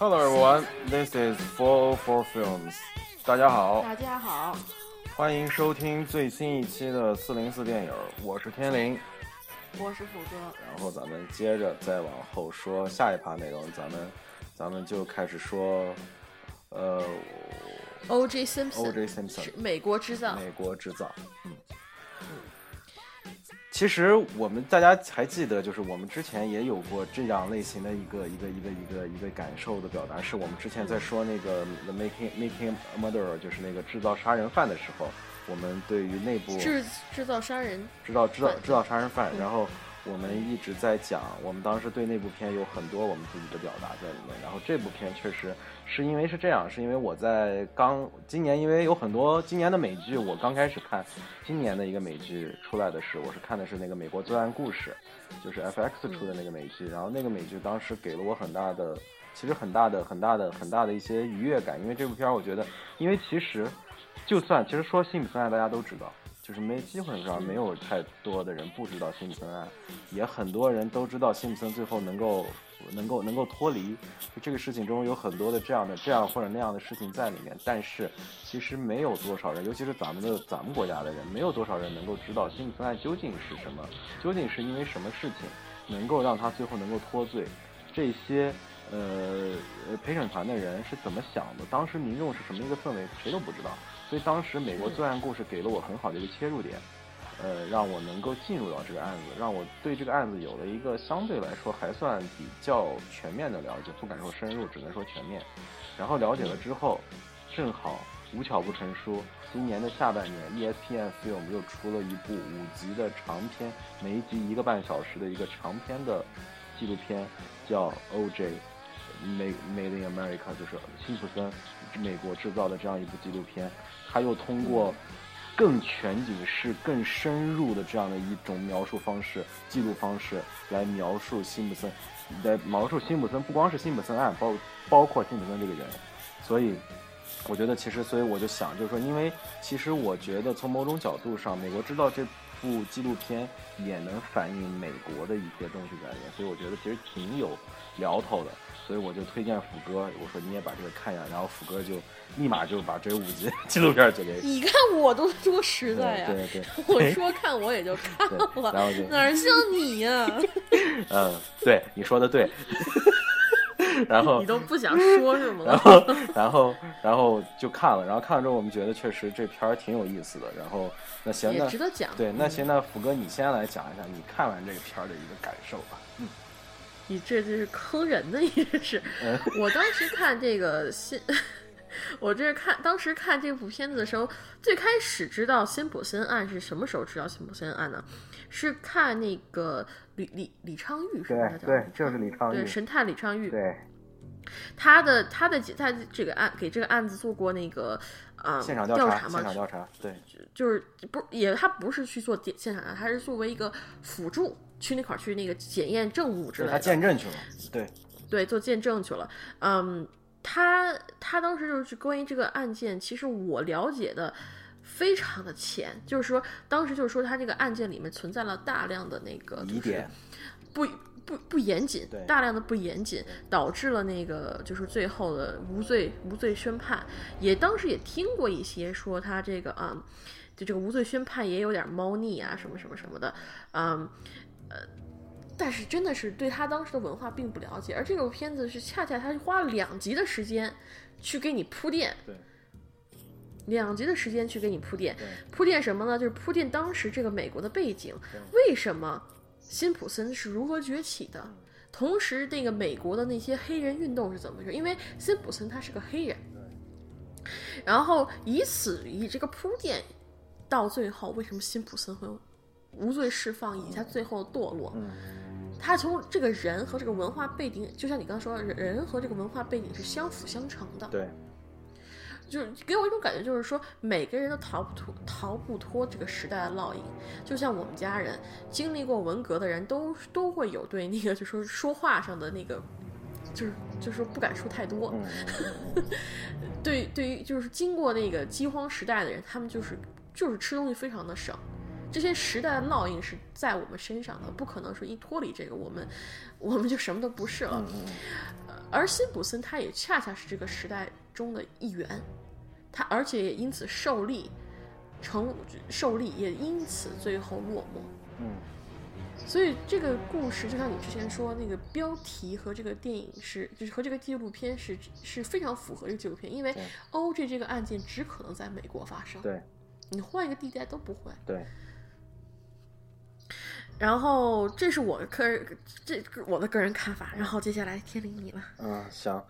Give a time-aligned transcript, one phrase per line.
[0.00, 2.74] Hello everyone, this is Four Four Films。
[3.22, 4.56] 大家好，大家好，
[5.14, 7.92] 欢迎收听最新一期的四零四电影，
[8.22, 8.98] 我是天灵。
[9.76, 10.38] 我是虎哥。
[10.66, 14.10] 然后咱们接着再往后说下一趴内容，咱们
[14.54, 15.94] 咱们就开始说，
[16.70, 17.04] 呃
[18.08, 18.46] O.J.
[18.46, 19.06] Simpson，，O.J.
[19.06, 20.34] Simpson 是美国制造。
[20.34, 21.14] 美国制造。
[21.44, 21.52] 嗯，
[23.80, 35.08] 其实我们大家还记得，就是我们之前也有过这样类型的一个一个一个一个一个感受的表达，是我们之前在说那个《The Making Making a Murderer》，就是那个制造杀人犯的时候，
[35.46, 36.84] 我们对于内部制
[37.14, 39.40] 制造杀人，知道知道犯知道杀人犯，嗯。
[39.40, 39.66] 然后
[40.04, 44.34] 我们一直在讲，我们当时对那部片有很多我们自己的表达在里面。
[44.42, 51.04] 然后这部片确实是因为是这样，是因为我在刚今年，因为有很多今年的美剧，我刚开始看
[51.44, 54.96] 今年的一个美剧出来的是，我是看的是那个《美国罪案故事》，
[55.44, 56.88] 就是 FX 出的那个美剧。
[56.88, 58.96] 然后那个美剧当时给了我很大的，
[59.34, 63.66] 其实很大的很大的很大的一些愉悦感，因为这部片儿我觉得，因为其实
[64.24, 66.10] 就算其实说辛普森案大家都知道。
[66.50, 69.68] 就是没基本上没有太多的人不知道辛普森案，
[70.10, 72.44] 也很多人都知道辛普森最后能够
[72.90, 73.94] 能够能够脱离，
[74.34, 78.10] 就这个事情中有很多的这样的这样或者那样的事情在里面，但是
[78.42, 83.88] 其实没有多少人，尤其是咱们的咱们国家的人，没有多少人能够知道辛普森案究竟是什么，
[84.20, 85.48] 究竟是因为什么事情
[85.86, 87.46] 能够让他最后能够脱罪，
[87.92, 88.52] 这些。
[88.92, 89.54] 呃，
[89.88, 91.64] 呃陪审团的人是怎么想的？
[91.70, 93.70] 当时民众是什么一个氛围，谁都不知道。
[94.10, 96.76] 所以当时美国罪案故事给了我很好的一个切入点，
[97.40, 105.40] 呃，让我能够进入到这个案子，让我对这个案子有了一个相对来说还算比较全面的了解，不敢说深入，只能说全面。
[105.96, 107.00] 然后了解了之后，
[107.54, 108.00] 正好
[108.34, 109.22] 无巧不成书，
[109.52, 113.72] 今年的下半年，ESPN Film 又出了一部五集的长片，
[114.02, 116.24] 每一集一个半小时的一个长篇的
[116.80, 117.24] 纪录片，
[117.68, 120.76] 叫 OJ，MA Made in America，就是
[121.06, 121.52] 辛普森
[121.98, 123.70] 美国制造的这样一部纪录片，
[124.12, 124.94] 他又通过
[125.56, 131.90] 更全景式、更深入的这样的一种描述方式、记录方式来描述辛普森，
[132.42, 134.54] 来描述辛普森不光是辛普森案，包
[134.88, 135.86] 包括辛普森这个人，
[136.42, 136.74] 所以。
[137.48, 139.32] 我觉得其实，所以我就想，就是说，因为
[139.62, 142.22] 其实我觉得从某种角度上，《美国知道》这
[142.60, 147.56] 部纪录片也能反映美国的一些东西在里面，所以我觉得其实挺有
[147.96, 148.50] 聊头的。
[148.90, 151.94] 所以我就推荐虎哥，我说你也把这个看一下，然后虎哥就
[152.36, 160.28] 立马就把这五集 纪录片就给你看我都多实在呀、对对 对，我说看我也就看了，然后就哪儿像你呀、
[161.08, 162.50] 嗯，对，你说的对。
[164.08, 165.78] 然后你都不想说是吗然？
[165.78, 170.46] 后，然后，然后就看了，然后看了之后，我们觉得确实这片儿挺有意思的。
[170.58, 170.90] 然后，
[171.22, 172.10] 那行，那值得讲。
[172.16, 175.98] 对，那行，那福哥你先来讲一下你看完这个片儿的一个感受吧。
[176.18, 176.28] 嗯，
[177.10, 179.02] 你这就是坑人的，你这是。
[179.20, 181.20] 嗯我当时看这个新，
[182.20, 184.28] 我这是看当时看这部片子的时候，
[184.62, 188.02] 最开始知道辛普森案是什么时候知道辛普森案呢？
[188.48, 189.84] 是看那个
[190.14, 191.48] 李李李昌钰是吧？
[191.58, 193.76] 对对，就是李昌钰对钰，神探李昌钰，对，
[194.76, 197.98] 他的他的他这个案给这个案子做过那个
[198.36, 200.14] 啊、现场调查，调嘛现，场调查，对，
[200.54, 203.72] 就是不也他不是去做电现场调查，他是作为一个
[204.02, 206.72] 辅助去那块儿去那个检验证物之类的。
[206.72, 207.34] 他见证去了，
[207.70, 207.86] 对，
[208.28, 209.28] 对，做见证去了。
[209.60, 210.04] 嗯，
[210.42, 214.34] 他他当时就是关于这个案件，其实我了解的
[214.82, 220.10] 非常的浅，就是说当时就是说他这个案件里面存在了大量的那个疑点，
[220.72, 220.86] 不
[221.26, 227.06] 不不严谨，大量的不严谨，导致了那个就是最后的无罪无罪宣判。
[227.38, 229.96] 也当时也听过一些说他这个啊、
[230.56, 233.32] 就这个无罪宣判也有点猫腻啊，什么什么什么的，
[233.72, 234.08] 嗯
[234.70, 234.76] 呃。
[235.56, 240.72] 但是真的是对他当时的文化并不了解，而这个片子是恰恰他花了两集的时间
[241.20, 242.34] 去给你铺垫，对，
[243.66, 245.14] 两集的时间去给你铺垫，
[245.50, 246.18] 铺垫什么呢？
[246.18, 248.16] 就是铺垫当时这个美国的背景，
[248.54, 249.22] 为什么
[249.60, 251.46] 辛普森是如何崛起的，
[251.92, 254.72] 同时那个美国的那些黑人运动是怎么回事？
[254.72, 256.34] 因为辛普森他是个黑人，
[257.84, 260.02] 然后以此以这个铺垫，
[260.70, 262.26] 到最后为什么辛普森会
[262.92, 264.92] 无罪释放，以及他最后堕落？
[265.82, 271.08] 他从这个人和这个文化背景，就像你刚刚说的，人人和这个文化背景是相辅相成的。
[271.08, 271.26] 对，
[272.50, 277.00] 就是给我一种感觉，就是说每个人都逃不脱逃不脱这个时代的烙印。
[277.46, 278.38] 就像我们家人
[278.70, 282.82] 经历过文革的人都都会有对那个就说说话上的那个，
[283.54, 285.14] 就是就是不敢说太多。
[285.14, 286.04] 嗯，
[286.84, 289.98] 对对于就是经过那个饥荒时代的人，他们就是
[290.34, 291.56] 就是吃东西非常的省。
[292.12, 296.06] 这些时代的烙印是在我们身上的，不可能说一脱离这个，我们
[296.58, 297.84] 我们就什么都不是了。
[297.88, 298.04] 嗯
[298.92, 302.20] 而辛普森他也恰恰是这个时代中的一员，
[302.90, 304.50] 他而且也因此受力，
[305.22, 305.54] 成
[305.88, 308.00] 受力也因此最后落寞。
[308.40, 308.48] 嗯，
[309.46, 319.62] 所以这个故事就像你之前说，那个标题和这个电影是，就是和这个纪录片是是非常符合这个纪录片，因为对 OJ 这个案件只可能在美国发生，对
[320.08, 321.30] 你换一个地带都不会。
[321.46, 321.64] 对，
[324.00, 325.64] 然后这是我个人
[326.06, 328.62] 这我的个人看法，然后接下来天灵你了。
[328.78, 329.40] 嗯，行。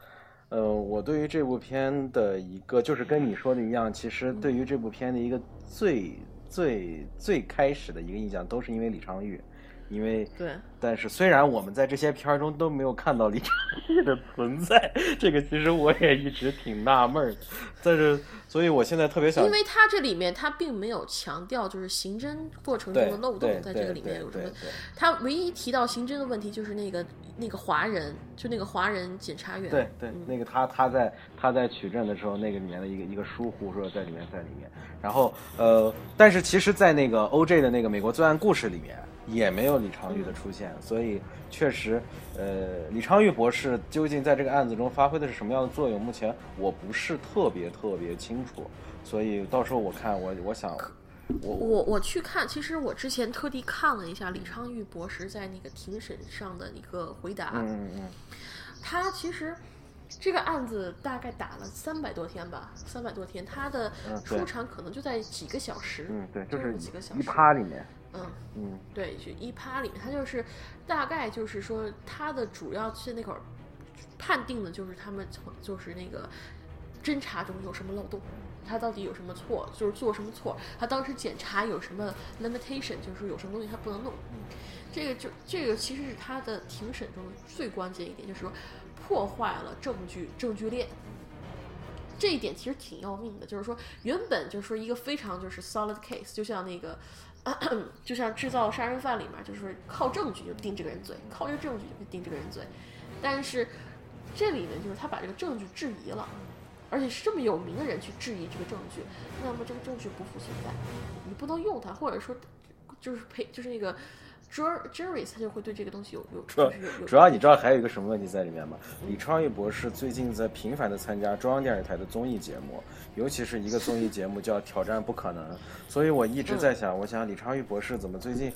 [0.48, 6.18] 呃，我对于这部片的一个，就是跟你说的一样，其实对于这部片的一个最
[6.48, 9.40] 最最开始的一个印象，都是因为李昌钰，
[9.90, 13.50] 因为对，但是虽然我们在这些片儿中都没有看到李昌
[13.86, 17.36] 钰的存在，这个其实我也一直挺纳闷儿的。
[17.82, 24.48] 但是，所以我现在特别想因为他这里面他并没有强调就是刑侦过程中的漏洞，在这个里面有什么？
[24.94, 27.04] 他唯一提到刑侦的问题就是那个
[27.36, 29.70] 那个华人，就那个华人检察员。
[29.70, 34.70] 对对，那个他他在他在取证的时候，那个里面的一个一个疏忽说在里面在里面，
[35.02, 38.96] 然后呃，但是其实，在那个 OJ 的那个美国罪案故事里面，
[39.30, 42.02] 也没有李昌钰的出现，所以确实，
[42.36, 48.70] 呃，李昌钰博士究竟在这个案子中发挥的是什么样的作用，目前我不是特别特别清楚，
[49.04, 50.76] 所以到时候我看我我想
[51.42, 58.02] 我我我去看，其实我之前特地看了一下李昌钰博士在那个庭审上的一个回答，嗯嗯嗯
[58.82, 59.54] 他其实
[60.08, 63.92] 这个案子大概打了三百多天吧，三百多天，他的
[64.24, 67.20] 出场可能就在几个小时，嗯，对，就就是几个小时。
[67.20, 68.26] 一时，趴里面，嗯。
[68.56, 70.44] 嗯对，就一趴里面，他就是
[70.86, 73.40] 大概就是说，他的主要是那会儿
[74.18, 76.28] 判定的就是他们从就是那个
[77.02, 78.20] 侦查中有什么漏洞，
[78.66, 82.12] 他到底有什么错，就是做什么错，他当时检查有什么
[82.42, 84.12] limitation，就是有什么东西他不能弄。
[84.92, 88.52] 这个就这个其实是他的庭审中最关键一点，就是说
[89.06, 90.88] 破坏了证据证据链。
[92.18, 96.98] 这一点其实挺要命的，就是说原本就是说一个非常就是 solid case，就像那个，
[98.04, 102.62] 就像制造杀人犯里面，就是靠证据就定这个人罪，靠这个证据就定这个人罪，
[103.22, 103.66] 但是
[104.34, 106.28] 这里面就是他把这个证据质疑了，
[106.90, 109.02] 而且是这么有名的人去质疑这个证据，
[109.42, 110.70] 那么这个证据不复存在，
[111.26, 112.36] 你不能用它，或者说
[113.00, 113.96] 就是赔就是那个
[114.52, 118.76] juries 他就会对这个东西有有主要就是有有主要你知道还有一个什么问题在里面吗？
[119.06, 122.82] 李昌钰博士最近在频繁的参加中央电视台的综艺节目，
[123.14, 125.44] 尤其是一个综艺节目叫《挑战不可能》，
[125.88, 128.52] 所以我一直在想，我想李昌钰博士怎么最近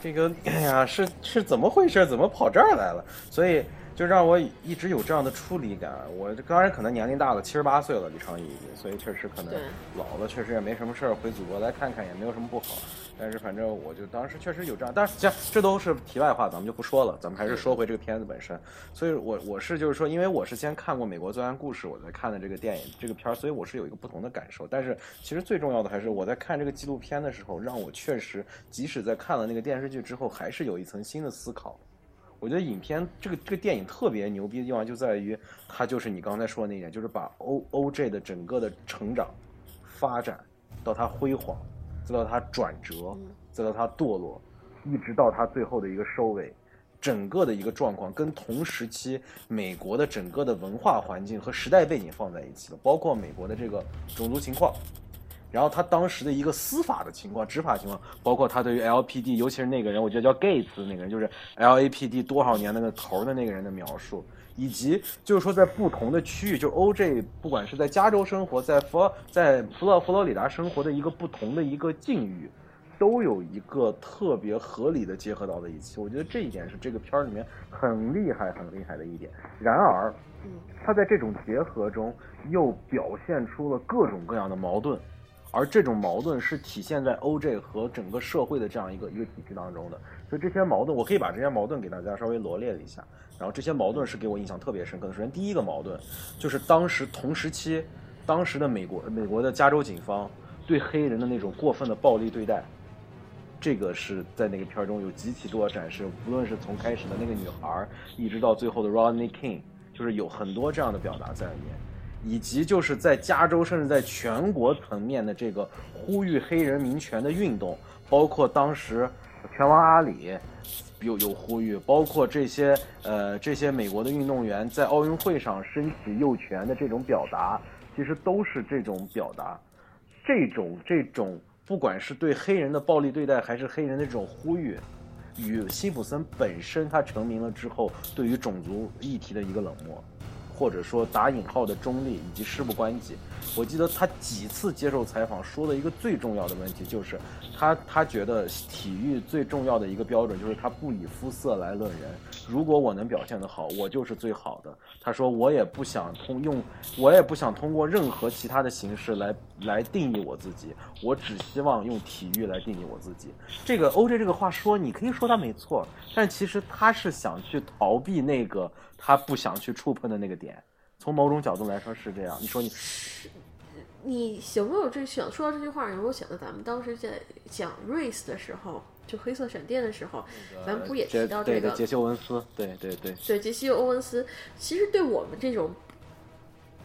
[0.00, 2.06] 这个哎呀是是怎么回事？
[2.06, 3.04] 怎么跑这儿来了？
[3.30, 3.62] 所以
[3.96, 5.92] 就让我一直有这样的出离感。
[6.16, 9.54] 我当然可能年龄大了，七十八岁了，李昌钰已经，所以确实可能
[9.96, 12.76] 老了，确实也没什么事儿，回祖国来看看也没有什么不好。
[13.18, 18.60] 但是反正我就当时确实有这样，但是行，这都是题外话，咱们就不说了，咱们还是说回这个片子本身。
[18.92, 24.68] 所以我我是就是说，因为我是先看过《美国罪案故事》，我才看的这个电影这个片儿，所以我是有一个不同的感受。
[24.68, 31.80] 但是其实最重要的还是我在看这个纪录片的时候，让我确实即使在看了那个电视剧之后，还是有一层新的思考。
[32.38, 35.36] 我觉得影片这个这个电影特别牛逼的地方就在于，
[35.68, 39.28] 它就是你刚才说的那一点，就是把 O O J 的整个的成长、
[39.84, 40.38] 发展
[40.84, 41.56] 到他辉煌，
[42.04, 43.16] 再到他转折，
[43.52, 44.40] 再到他堕落，
[44.84, 46.52] 一直到他最后的一个收尾，
[47.00, 53.82] 整个的一个状况跟同时期美国的整个的文化环境和时代背景放在一起的，包括美国的这个
[54.14, 54.74] 种族情况。
[55.50, 64.24] 然后他当时的一个司法的情况、执法情况，包括他对于 LPD，尤其是那个人，我觉得叫 Gates 那个人，就是 LAPD 多少年那个头儿的那个人的描述，
[64.56, 72.50] 以及就是说在不同的区域，就 OJ 不管是在加州生活，在佛在佛罗佛罗里达生活的一个不同的一个境遇，
[72.98, 76.00] 都有一个特别合理的结合到了一起。
[76.00, 79.30] 我觉得这一点是这个片儿里面很厉害、很厉害的一点。
[79.58, 80.12] 然而，
[80.84, 82.14] 他在这种结合中
[82.50, 84.98] 又表现出了各种各样的矛盾，
[85.56, 89.98] 而这种矛盾是体现在 OJ 和整个社会的这样一个一个体系当中的。
[90.28, 93.02] 所以这些矛盾，我可以把这些矛盾给大家稍微罗列一下。
[93.38, 95.14] 然后这些矛盾是给我印象特别深刻的。
[95.14, 95.98] 首先，第一个矛盾
[96.38, 97.82] 就是当时同时期，
[98.26, 100.30] 当时的美国美国的加州警方
[100.66, 102.62] 对黑人的那种过分的暴力对待。
[103.58, 109.60] 这个是在那个片儿中有极其多的展示，无论是从开始的那个女孩，一直到最后的 Rodney King，
[109.94, 111.74] 就是有很多这样的表达在里面，
[112.24, 119.08] 以及就是在加州甚至在全国层面的这个呼吁黑人民权的运动，包括当时
[119.56, 120.36] 拳王阿里
[121.00, 127.60] 有有呼吁，包括这些呃这些美国的运动员在奥运会上升起右拳的这种表达，
[127.94, 129.58] 其实都是这种表达，
[130.24, 134.76] 这种这种不管是对黑人的暴力对待，还是黑人的这种呼吁，
[135.38, 140.02] 与辛普森本身他成名了之后对于种族议题的一个冷漠，
[140.56, 143.14] 或者说打引号的中立以及事不关己。
[143.56, 147.18] 我记得他几次接受采访说的一个最重要的问题就是，
[147.56, 152.10] 他他觉得体育最重要的一个标准就是他不以肤色来论人。
[152.48, 154.76] 如果我能表现得好，我就是最好的。
[155.00, 156.62] 他说我也不想通用，
[156.98, 163.28] 我也不想通过任何其他的形式来来定义我自己，我只希望用体育来定义我自己。
[163.64, 170.62] 这个 OJ 这个话说，你可以说他没错，但其实他是想去逃避那个他不想去触碰的那个点。
[171.06, 172.36] 从某种角度来说是这样。
[172.40, 172.72] 你说你，
[174.02, 175.88] 你有没有这想说到这句话？
[175.88, 180.24] 有没有想到咱们当时在讲 race 的时候，就黑色闪电的时候，
[180.66, 182.44] 咱们不也提到这个杰西·欧文斯？
[182.56, 184.26] 对对对，对杰西·欧文斯，
[184.58, 185.70] 其实对我们这种，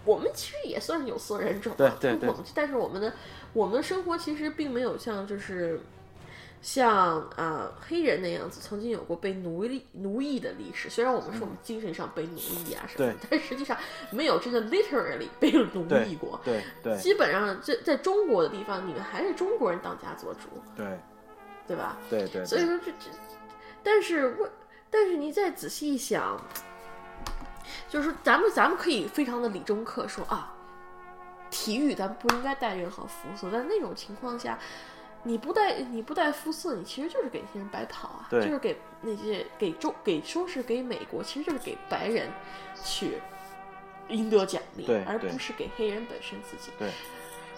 [0.05, 3.11] 我们其实也算是有色人种，对对对，但是我们的
[3.53, 5.81] 我们的生活其实并没有像就是。
[6.61, 10.89] 像啊黑人那样子，曾经有过被奴役奴役的历史。
[10.91, 13.75] 虽然我们说我们精神上被奴役啊什么，但实际上
[14.11, 16.39] 没有真的 literally 被奴役过。
[16.45, 20.41] 对对，基本上在在中国的地方，你们还是中国人当家做主。
[20.75, 20.85] 对，
[21.67, 21.97] 对吧？
[22.09, 22.45] 对对。
[22.45, 23.09] 所以说这这，
[23.81, 24.49] 但是为
[24.91, 26.39] 但是你再仔细一想，
[27.89, 30.53] 就是咱们咱们可以非常的理中客说啊，
[31.49, 34.59] 体育咱不应该带任何肤色，在那种情况下。
[35.23, 42.27] 你不带你不带肤色，你其实就是给那些人白跑啊，就是给那些给中给说是给美国，其实就是给白人
[42.83, 43.19] 去
[44.09, 46.71] 赢得奖励，而不是给黑人本身自己。
[46.79, 46.89] 对，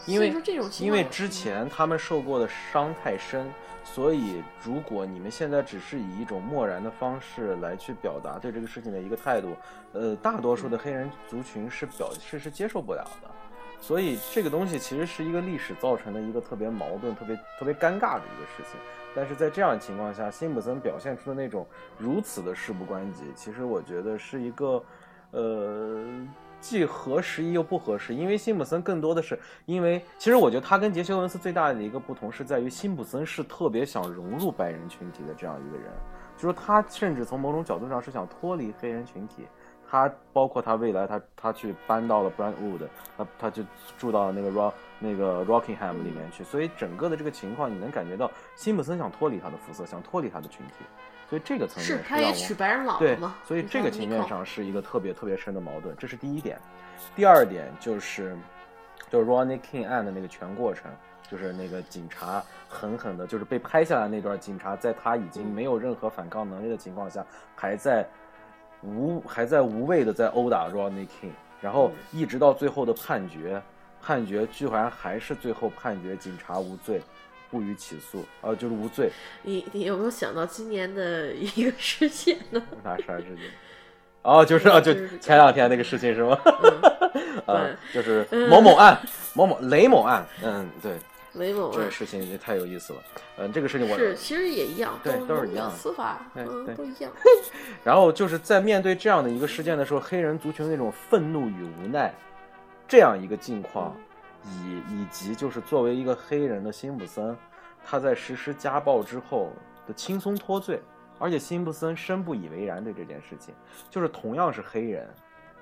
[0.06, 3.50] 因为这种因为之前他们受过的伤太深，
[3.86, 9.56] 所以如果你们现在只是以一种漠然的方式来去表达对这个事情的一个态度，
[9.94, 13.30] 呃，大多数的黑人族群是表示是接受不了的。
[13.84, 18.80] 所以这个东西其实是一个历史造成的一个特别矛盾、特别特别尴尬的一个事情。
[19.14, 24.82] 但是在这样的情况下，辛普森表现出的那种如此的事不关己，其实我觉得是一个，
[25.32, 26.02] 呃，
[26.62, 28.16] 既合时宜又不合适。
[28.16, 35.92] 因为辛普森更多的是，因为其实我觉得他跟杰西·欧文斯最大的一个不同是在于，辛普森是特别想融入白人群体的这样一个人，
[36.38, 39.46] 就是他甚至从某种角度上是想脱离黑人群体。
[39.94, 43.62] 他包括他未来，他他去搬到了 Brentwood，他他就
[43.96, 50.84] 住到了那个 Rock 那个 Rockingham 里面去，所以整个的这个情况，你能感觉到辛普森想脱离他的肤色，想脱离他的群体，
[51.30, 53.36] 所以这个层面是他也娶白人老婆嘛？
[53.46, 56.60] 所以这个层面上是一个特别特别深的矛盾，这是第一点。
[57.16, 58.36] 第二点就是，
[59.12, 60.90] 就是 Ronnie King 案的那个全过程，
[61.30, 67.24] 就是那个警察狠狠的，就是被拍下来那段，警察在他已经没有任何反抗能力的情况下，
[67.56, 68.04] 还在。
[68.84, 73.62] 无还在无谓的在殴打 Rodney King，然后一直到最后的判决，
[74.02, 77.02] 判决居然还是最后判决警察无罪，
[77.50, 79.10] 不予起诉，呃，就是无罪。
[79.44, 82.62] 你你有没有想到今年的一个事件呢？
[82.84, 83.38] 啥事件？
[84.22, 86.38] 哦，就是啊，就前两天那个事情是吗？
[87.46, 89.00] 啊，就是某某案，
[89.34, 90.98] 某某雷某案，嗯，对。
[91.34, 93.00] 雷某这个事情也太有意思了，
[93.38, 97.12] 嗯，这个事情我是其实也一样，对，都是一样，司法，嗯，都一样。
[97.84, 102.14] 然后就是在面对这样的一个事件的时候，黑人族群那种愤怒与无奈，
[102.88, 103.96] 这样一个境况，
[104.46, 107.36] 以以及就是作为一个黑人的辛普森，
[107.84, 109.52] 他在实施家暴之后
[109.88, 110.80] 的轻松脱罪，
[111.18, 113.56] 而且辛普森深不以为然对这件事情，
[113.90, 115.10] 就是同样是黑人。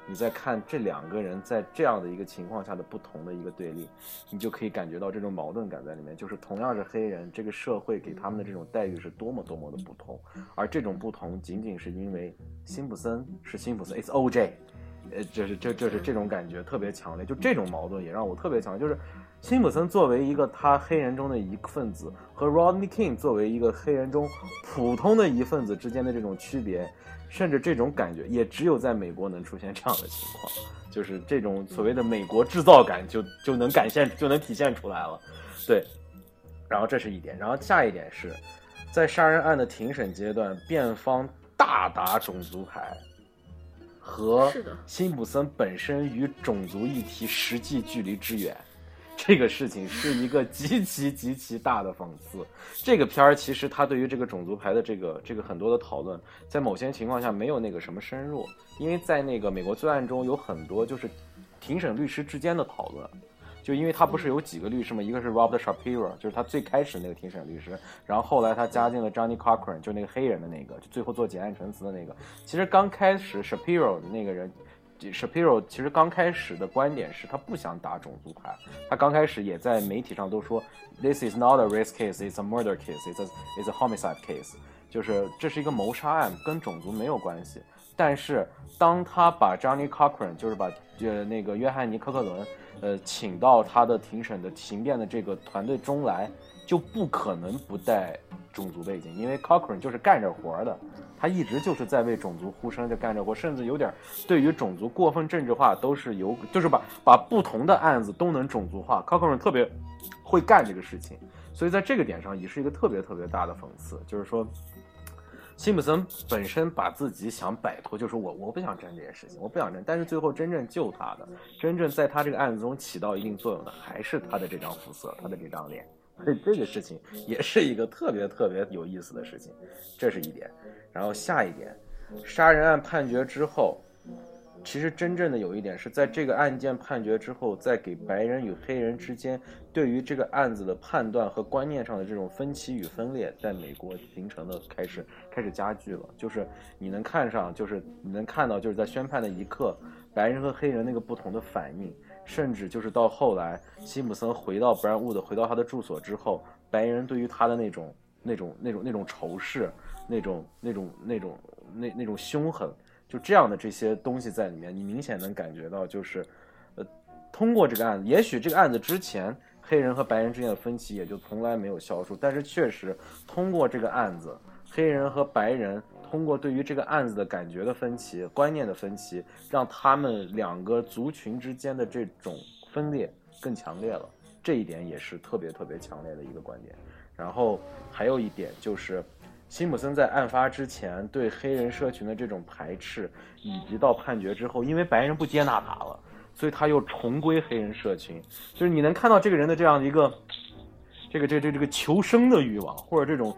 [0.08, 3.88] 你在看这两个人在这样的一个情况下的不同的一个对立，
[4.30, 6.16] 你就可以感觉到这种矛盾感在里面。
[6.18, 10.20] 就是同样是黑人，这个社会给他们的这种待遇是多么多么的不同，
[10.56, 14.54] 而这种不同仅仅是因为辛普森是辛普森，It's O.J.，
[15.12, 17.26] 呃，就是这就是这种感觉特别强烈。
[17.26, 19.00] 就这种矛盾也让我特别强烈，就是
[19.40, 24.28] 辛普森作为一个他黑人中的一份子，和 Rodney King 作为一个黑人中
[24.66, 26.92] 普通的一份子之间的这种区别。
[27.32, 30.52] 甚至这种感觉也只有在美国能出现这样的情况，
[30.92, 35.20] 就是这种所谓的美国制造感就就能感现就能体现出来了，
[35.66, 35.82] 对。
[36.68, 38.34] 然后这是一点，然后下一点是，
[38.92, 42.98] 在杀人案的庭审阶段，辩方大打种族牌，
[44.00, 44.52] 和
[44.86, 48.56] 辛普森本身与种族议题实际距离之远。
[49.24, 52.44] 这个事情是一个极其极其大的讽刺。
[52.78, 58.48] 这个片儿其实它对于这个种族牌的这个这个很多的讨论，在某些情况下没有那个什么深入，
[58.80, 61.08] 因为在那个美国罪案中有很多就是
[61.60, 63.08] 庭审律师之间的讨论，
[63.62, 65.04] 就因为他不是有几个律师吗？
[65.04, 72.16] 一个是 Robert Shapiro，就是他最开始那个庭审律师，然后后来他加进了 Johnny Cochran，就那个黑人的那个，就最后做结案陈词的那个。
[72.44, 74.52] 其实刚开始 Shapiro 的那个人。
[75.10, 78.54] Shapiro 其实刚开始的观点是他不想打种族牌，
[78.90, 80.62] 他刚开始也在媒体上都说
[81.02, 83.28] ，This is not a race case, it's a murder case, it's a
[83.58, 84.56] it's a homicide case，
[84.90, 87.62] 就是这是一个谋杀案，跟种族没有关系。
[87.96, 92.48] 但是当他把 Johnny Cochran，就是把呃那个约翰尼科克伦，
[92.82, 96.30] 呃请到他的庭审的庭辩的这个团队中来，
[96.66, 98.18] 就不可能不带
[98.52, 100.78] 种族背景，因为 Cochran 就是干这活的，
[101.22, 103.94] 他一直就是在为种族呼声，就干这活，甚至有点
[104.28, 109.70] 对于种族过分政治化都是有，就是把把不同的案子都能种族化，Cochran 特别
[110.24, 111.16] 会干这个事情，
[111.54, 114.48] 所以在这个点上也是一个特别特别大的讽刺，就是说。
[115.58, 119.84] 辛普森本身把自己想摆脱，就是我我不想沾这件事情，我不想沾。
[119.86, 121.28] 但是最后真正救他的，
[121.60, 125.88] 真正在他这个案子中起到一定作用的，还是他的这张肤色，他的这张脸。
[126.24, 129.54] 所以这个事情也是一个特别特别有意思的事情，
[130.00, 130.50] 这是一点。
[130.92, 131.76] 然后下一点，
[132.24, 133.80] 杀人案判决之后。
[134.64, 139.42] 其实真正的有一点是在这个案件判决之后，在给白人与黑人之间
[139.74, 146.08] 对于这个案子的判断和观念上的这种分歧与分裂，在美国形成的开始开始加剧了。
[146.16, 149.76] 就是你能看上，就是你能看到，就是在宣判的一刻，
[150.14, 151.92] 白人和黑人那个不同的反应，
[152.24, 159.72] 甚至就是到后来，辛普森回到 Brownwood 回到他的住所之后，白人对于他的那种那种那种那种仇视，
[160.12, 161.40] 那种那种那种
[161.74, 162.70] 那那种凶狠。
[163.08, 166.26] 就这样的这些东西在里面，你明显能感觉到，就是，
[166.76, 166.86] 呃，
[167.30, 174.34] 通过这个案子，也许这个案子之前黑人和白人之间的分歧也就从来没有消除，但是确实通过这个案子，
[174.70, 182.34] 黑人和白人通过对于这个案子的感觉的分歧、观念的分歧，让他们两个族群之间的这种
[182.72, 184.08] 分裂更强烈了。
[184.42, 186.74] 这一点也是特别特别强烈的一个观点。
[187.18, 187.60] 然后
[187.92, 189.04] 还有一点就是。
[189.52, 193.12] 辛普森在案发之前对黑人社群的这种排斥，
[193.44, 196.00] 以及到判决之后，因为白人不接纳他了，
[196.34, 198.24] 所以他又重归黑人社群。
[198.54, 200.10] 就是你能看到这个人的这样的一个，
[201.10, 203.36] 这个这这这个求生的欲望，或者这种，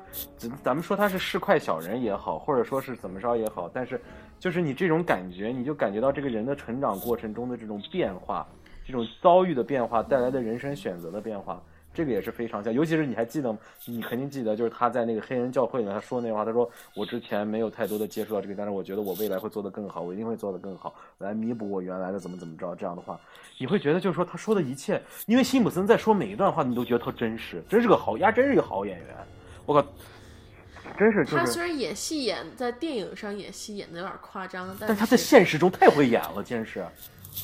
[0.61, 3.99] 咱们说他是市侩小人也好，或者说是怎么着也好，但是
[4.37, 8.47] 就是你这种感觉，你就感觉到这个人的成长过程中的这种变化，
[8.85, 11.59] 这种遭遇的变化带来的人生选择的变化。
[11.93, 22.73] 这个也是非常像，尤其是你还记得，你肯定记得，就是他在那个黑人教会里面他说那话，他说我之前没有太多的接触到这个，但是我觉得我未来会做得更好，我一定会做得更好，来弥补我原来的怎么怎么着。
[22.75, 23.19] 这样的话，
[23.59, 29.07] 你会觉得就是说他说的一切，因为辛普森在说每一段话，你都觉得特真实，真是个好呀，真是一个好演员。
[29.67, 29.87] 我靠，
[30.97, 31.23] 真是。
[31.23, 36.83] 他虽然演戏演在电影上演戏演的有点夸张，但他在现实中太会演了，真是。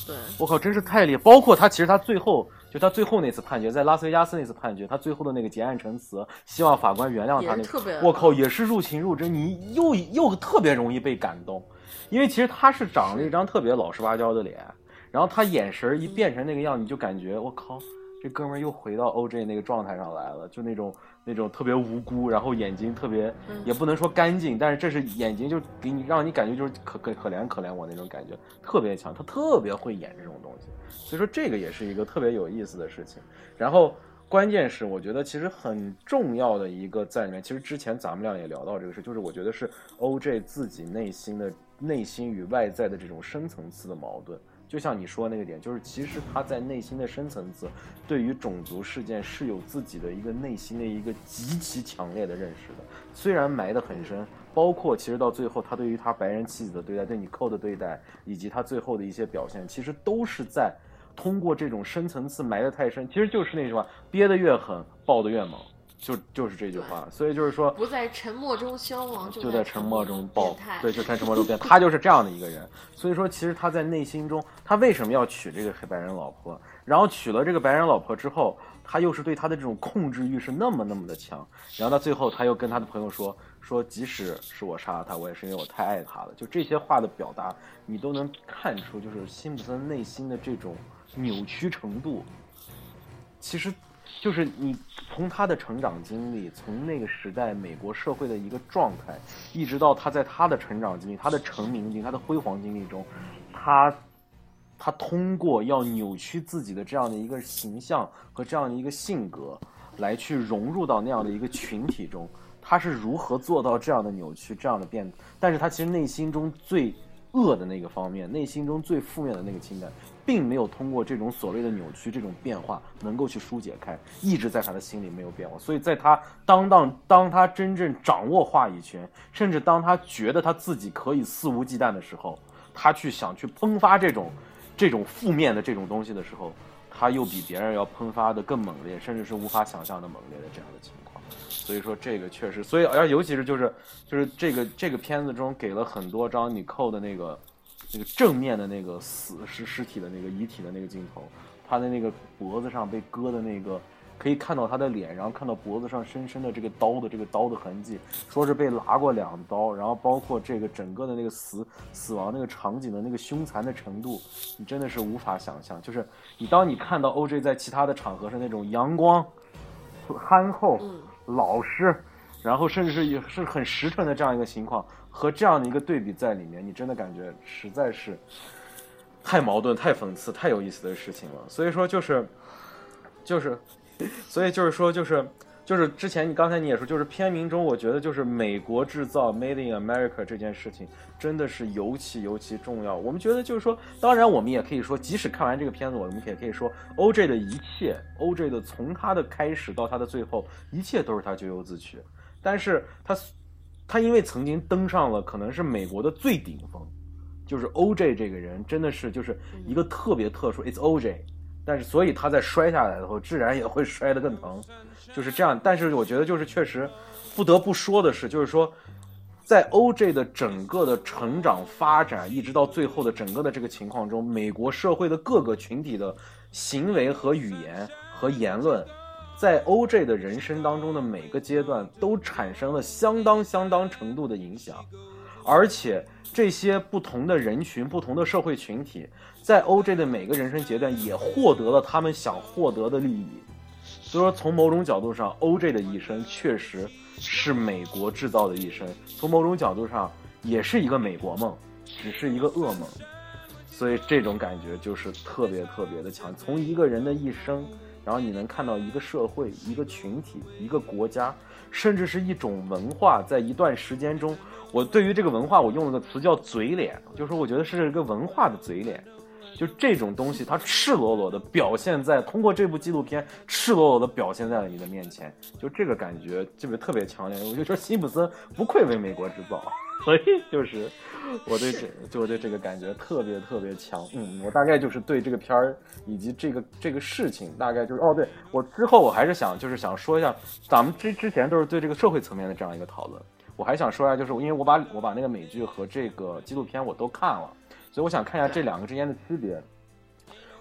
[0.06, 0.16] 对。
[0.38, 1.22] 我靠，真是太厉害！
[1.22, 2.50] 包括他，其实他最后。
[2.70, 11.62] 就他最后那次判决，在拉斯维加斯那次判决，他最后的那个结案陈词，希望法官原谅他那个，我靠，也是入情入真，你又又特别容易被感动，
[12.08, 14.64] 因为其实他是长了一张特别老实巴交的脸，
[15.10, 17.78] 然后他眼神一变成那个样，你就感觉我靠，
[18.22, 20.94] 这哥们又回到 OJ 那个状态上来了，就那种。
[21.24, 23.32] 那种特别无辜，然后眼睛特别，
[23.64, 33.22] 也不能说干净，但是这是眼睛就给你让你感觉就是可可可怜可怜我那种感觉特别强，他特别会演这种东西，所以说这个也是一个特别有意思的事情。
[33.56, 33.94] 然后
[34.28, 44.38] 关键是我觉得其实很重要的一个在里面，其实之前咱们俩也聊到这个事，就是我觉得是 OJ 自己内心的内心与外在的这种深层次的矛盾。
[44.70, 47.68] 就像你说那个点，就是其实他在内心的深层次，
[48.06, 52.84] 对于种族事件是有自己的一个内心的一个极其强烈的认识的。
[53.12, 60.72] 虽然埋得很深，包括其实到最后他对于他白人妻子的对待，对你扣的对待，以及他最后的一些表现，其实都是在
[61.16, 63.08] 通过这种深层次埋得太深。
[63.08, 65.58] 其实就是那句话，憋得越狠，爆得越猛。
[66.00, 70.56] 就就是这句话，所以就是说，不在沉默中消亡，就在沉默中爆。
[70.80, 71.58] 对，就在沉默中变。
[71.58, 72.66] 他就是这样的一个人。
[72.96, 76.58] 所以说，其实他在内心中，他为什么要娶这个黑白人老婆？
[76.86, 81.46] 然后娶了这个白人老婆之后，他又是对他的这种控制欲是那么那么的强。
[81.76, 90.74] 然后到最后，他又跟他的朋友说：“说即使是我杀了他，我也是因为我太爱他了。”就这些话的表达，你都能看出，就是辛普森内心的这种
[91.14, 92.24] 扭曲程度。
[93.38, 93.70] 其实。
[94.20, 94.76] 就是你
[95.08, 99.18] 从他的成长经历，从那个时代美国社会的一个状态，
[99.54, 103.02] 一直到他在他的成长经历、他的成名经历、他的辉煌经历中，
[103.50, 103.92] 他
[104.78, 109.58] 他通过要扭曲自己的这样的一个形象和这样的一个性格，
[109.96, 112.28] 来去融入到那样的一个群体中，
[112.60, 115.10] 他是如何做到这样的扭曲、这样的变？
[115.38, 116.94] 但是他其实内心中最
[117.32, 119.90] 恶的那个方面，内心中最负面的那个情感。
[120.26, 125.58] 并没有通过这种所谓的扭曲、这种变化，能够去疏解开，一直在他的心里没有变化。
[125.58, 132.38] 所以，在他当当当他真正掌握话语权，甚至当他觉得他自己可以肆无忌惮的时候，
[132.72, 134.30] 他去想去喷发这种
[134.76, 136.52] 这种负面的这种东西的时候，
[136.88, 141.09] 他又比别人要喷发的更猛烈，甚至是无法想象的猛烈的这样的情况。
[141.70, 143.72] 所以说这个确实，所以而尤其是就是
[144.08, 147.38] 就是这个这个片子中给了很多张你扣的那个
[147.92, 151.22] 那个正面的那个死尸尸体的那个遗体的那个镜头，
[151.68, 153.80] 他的那个脖子上被割的那个。
[154.18, 164.20] 可以看到他的脸，然后看到脖子上深深的这个刀的这个刀的痕迹，说是被拉过两刀，然后包括这个整个的那个死死亡那个场景的那个凶残的程度，
[164.58, 165.80] 你真的是无法想象。
[165.80, 166.06] 就是
[166.36, 169.24] 你当你看到 OJ 在其他的场合是那种阳光、
[170.06, 170.78] 憨厚、
[171.30, 171.94] 老实，
[172.42, 178.18] 然后甚至是也是很实诚的这样一个情况，和这样的一个对比在里面，你真的感觉实在是
[179.22, 181.36] 太矛盾、太讽刺、太有意思的事情了。
[181.48, 182.28] 所以说就是
[183.24, 183.58] 就是。
[184.26, 185.22] 所以就是说，就是
[185.70, 190.84] 就是之前你刚才你也说，就是片名中，我觉得就是美国制造 （Made in America） 这件事情
[191.16, 192.96] 真的是尤其尤其重要。
[192.96, 201.98] 我们觉得就是说，当然我们也可以说，即使看完这个片子，我们也可以说，OJ 的一切，OJ 的从他的开始到他的最后，一切都是他咎由自取。
[202.42, 203.16] 但是他
[203.86, 206.84] 他因为曾经登上了可能是美国的最顶峰，
[207.46, 211.14] 就是 OJ 这个人真的是就是一个特别特殊，It's OJ。
[211.70, 214.60] 但是，所以他在摔下来的时候，自然也会摔得更疼，
[215.14, 215.56] 就是这样。
[215.62, 216.90] 但是，我觉得就是确实，
[217.36, 218.72] 不得不说的是，就是说，
[219.44, 226.12] 在 OJ 的整个的成长发展，一直到最后的整个的这个情况中，美国社会的各个群体的
[226.50, 228.84] 行为和语言和言论，
[229.38, 234.84] 在 OJ 的人生当中的每个阶段，都产生了相当相当程度的影响，
[235.50, 239.08] 而且这些不同的人群、不同的社会群体。
[239.42, 243.26] 在 OJ 的每个人生阶段，也获得了他们想获得的利益。
[243.82, 248.86] 所以说，从某种角度上，OJ 的一生确实是美国制造的一生。
[249.04, 250.08] 从某种角度上，
[250.42, 251.52] 也是一个美国梦，
[251.84, 252.86] 只是一个噩梦。
[253.66, 256.32] 所以这种感觉就是特别特别的强。
[256.36, 257.64] 从一个人的一生，
[258.04, 261.34] 然后你能看到一个社会、一个群体、一个国家，
[261.72, 264.36] 甚至是一种文化，在一段时间中，
[264.72, 269.02] 我对于这个文化，我用了个词叫“嘴脸”，就是说，我觉得是一个文化的嘴脸。
[269.56, 275.30] 就这种东西，它赤裸裸的表现在通过这部纪录片，赤裸裸的表现在了你的面前。
[275.58, 277.38] 就这个感觉，这个特别强烈。
[277.44, 279.62] 我就说，辛普森不愧为美国制造，
[280.02, 280.88] 所以就是
[281.44, 284.02] 我对这，就对这个感觉特别特别强。
[284.14, 290.34] 嗯，我大概就是对这个片儿以及这个这个事情，大概就是哦，对我之后我还是想就是想说一下，
[290.68, 293.20] 咱们之之前都是对这个社会层面的这样一个讨论，
[293.60, 297.52] 我还想说一下，就是因为我把我把那个美剧和这个纪录片我都看了。
[297.92, 299.62] 所以我想看一下这两个之间的区别。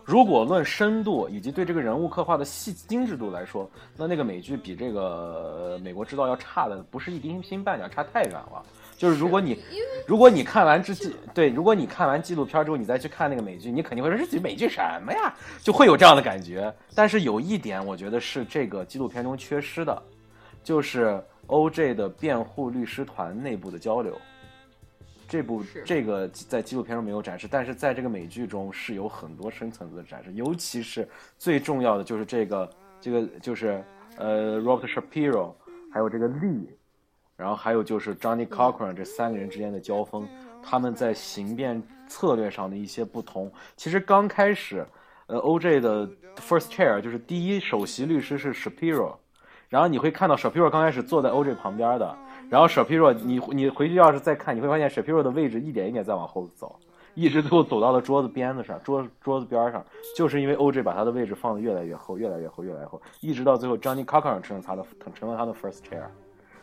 [0.03, 8.61] 如果论深度以及对这个人物刻画的细精致度来说，那那个美剧比这个《美国制造》要差的不是一丁星半点，差太远了。
[8.97, 9.57] 就是如果你
[10.05, 15.33] 如果你看完之纪对，如果你看完纪录片之后，你再去看那个美剧，你肯定会说这美剧什么呀？
[15.63, 16.73] 就会有这样的感觉。
[16.93, 20.03] 但是有一点，我觉得是这个纪录片中缺失的，
[20.63, 24.17] 就是 OJ 的辩护律师团内部的交流。
[25.27, 31.07] 这部这个在纪录片中没有展示，但是在这个美剧中是有很多深层次的展示，尤其是
[31.37, 33.83] 最重要的就是这个这个就是
[34.17, 35.53] 呃 Robert Shapiro，
[35.93, 36.65] 还有这个 Lee，
[37.37, 40.27] 然后还有就是 Johnny Cochran 这三个人之间的交锋，
[40.63, 43.51] 他们在刑辩策略上的一些不同。
[43.75, 44.83] 其实刚开始，
[45.27, 46.07] 呃 OJ 的
[46.37, 49.15] First Chair 就是第一首席律师是 Shapiro，
[49.69, 52.17] 然后你会看到 Shapiro 刚开始坐在 OJ 旁边的。
[52.49, 56.75] 然后舍皮若，你你回去要是再看，你会发现舍皮若的位置一点一点在往后走，
[57.13, 59.85] 一直最后走到了桌子边子上，桌桌子边上，
[60.17, 66.05] 就是因为 OJ 把他的位置放的越来越后，越来越后，越来越后，一直到最后，Johnny Cochran 成了他的成了他的 first chair，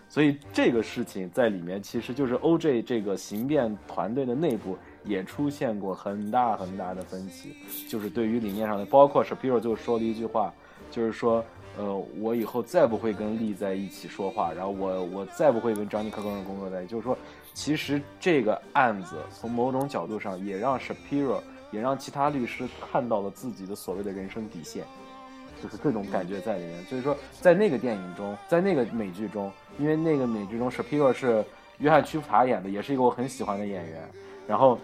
[0.09, 7.55] 所以这个事情在里面其实就是 OJ 这个刑辩团队的内部也出现过很大很大的分歧，
[7.89, 10.53] 就是对于理念上的，包括 Shapiro 就说了一句话，
[10.91, 11.45] 就是说。
[11.79, 16.93] 呃，我以后再不会跟丽在一起说话，然后我我再不会跟张尼克工工作在一起。
[16.93, 17.17] 就是说，
[17.53, 24.85] 其实这个案子从某种角度上也让 Shapiro，也让其他律师看到了自己的所谓的人生底线，
[25.63, 26.83] 就是这种感觉在里面。
[26.85, 31.45] 所以说，在那个电影中，在那个美剧中，因为那个美剧中 Shapiro 是
[31.79, 34.09] 约翰屈服塔演的，也是一个我很喜欢的演员，
[34.49, 34.79] 然后。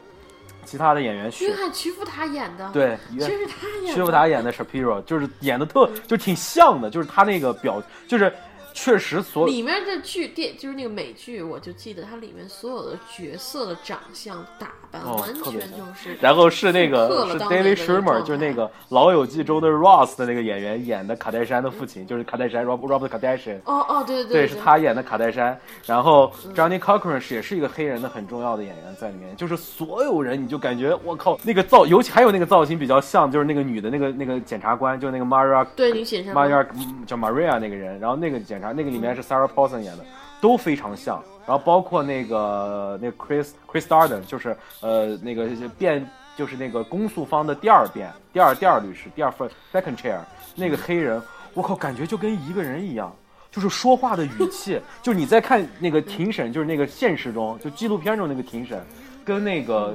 [0.64, 8.33] 其他的演员，约翰·屈服塔演的，对，其实他演，的，徐福塔演的 Shapiro，就是演的特，就挺像的，就是他那个表，就是。
[8.75, 23.59] 确实，所里面的剧电就是那个美剧，我就记得它里面所有的角色的长相打扮完全就是，然后是那个是 David Schwimmer，就是那个《老友记》中的 Ross 的那个演员演的卡戴珊的父亲，就是卡戴珊 Rob Robert Kardashian。
[23.64, 25.59] 哦哦，对对对，对是他演的卡戴珊。
[25.85, 36.66] 然后 Johnny Cochran 是也是一个黑人的很重要的演员在里面，就是所有人你就感觉我靠，那个造尤其还有那个造型比较像，就是那个女的那个那个检察官，就是那个 Maria，对，女检察官 Maria
[37.05, 38.62] 叫 Maria 那个人，然后那个检。
[38.62, 40.05] 察，那个里面是 Sarah Paulson 演的，
[40.42, 41.24] 都非常像。
[41.46, 50.18] 然后包括那个那个 Chris Chris Darden，就是呃那个辩就是那个公诉方的第二辩第二第二律师第二份 second chair
[50.55, 51.20] 那个黑人，
[51.55, 53.11] 我靠，感觉就跟一个人一样。
[53.50, 58.83] 就是说话的语气， 就是你在看那个庭审，就是那个现实中，就纪录片中那个庭审，
[59.24, 59.94] 跟那个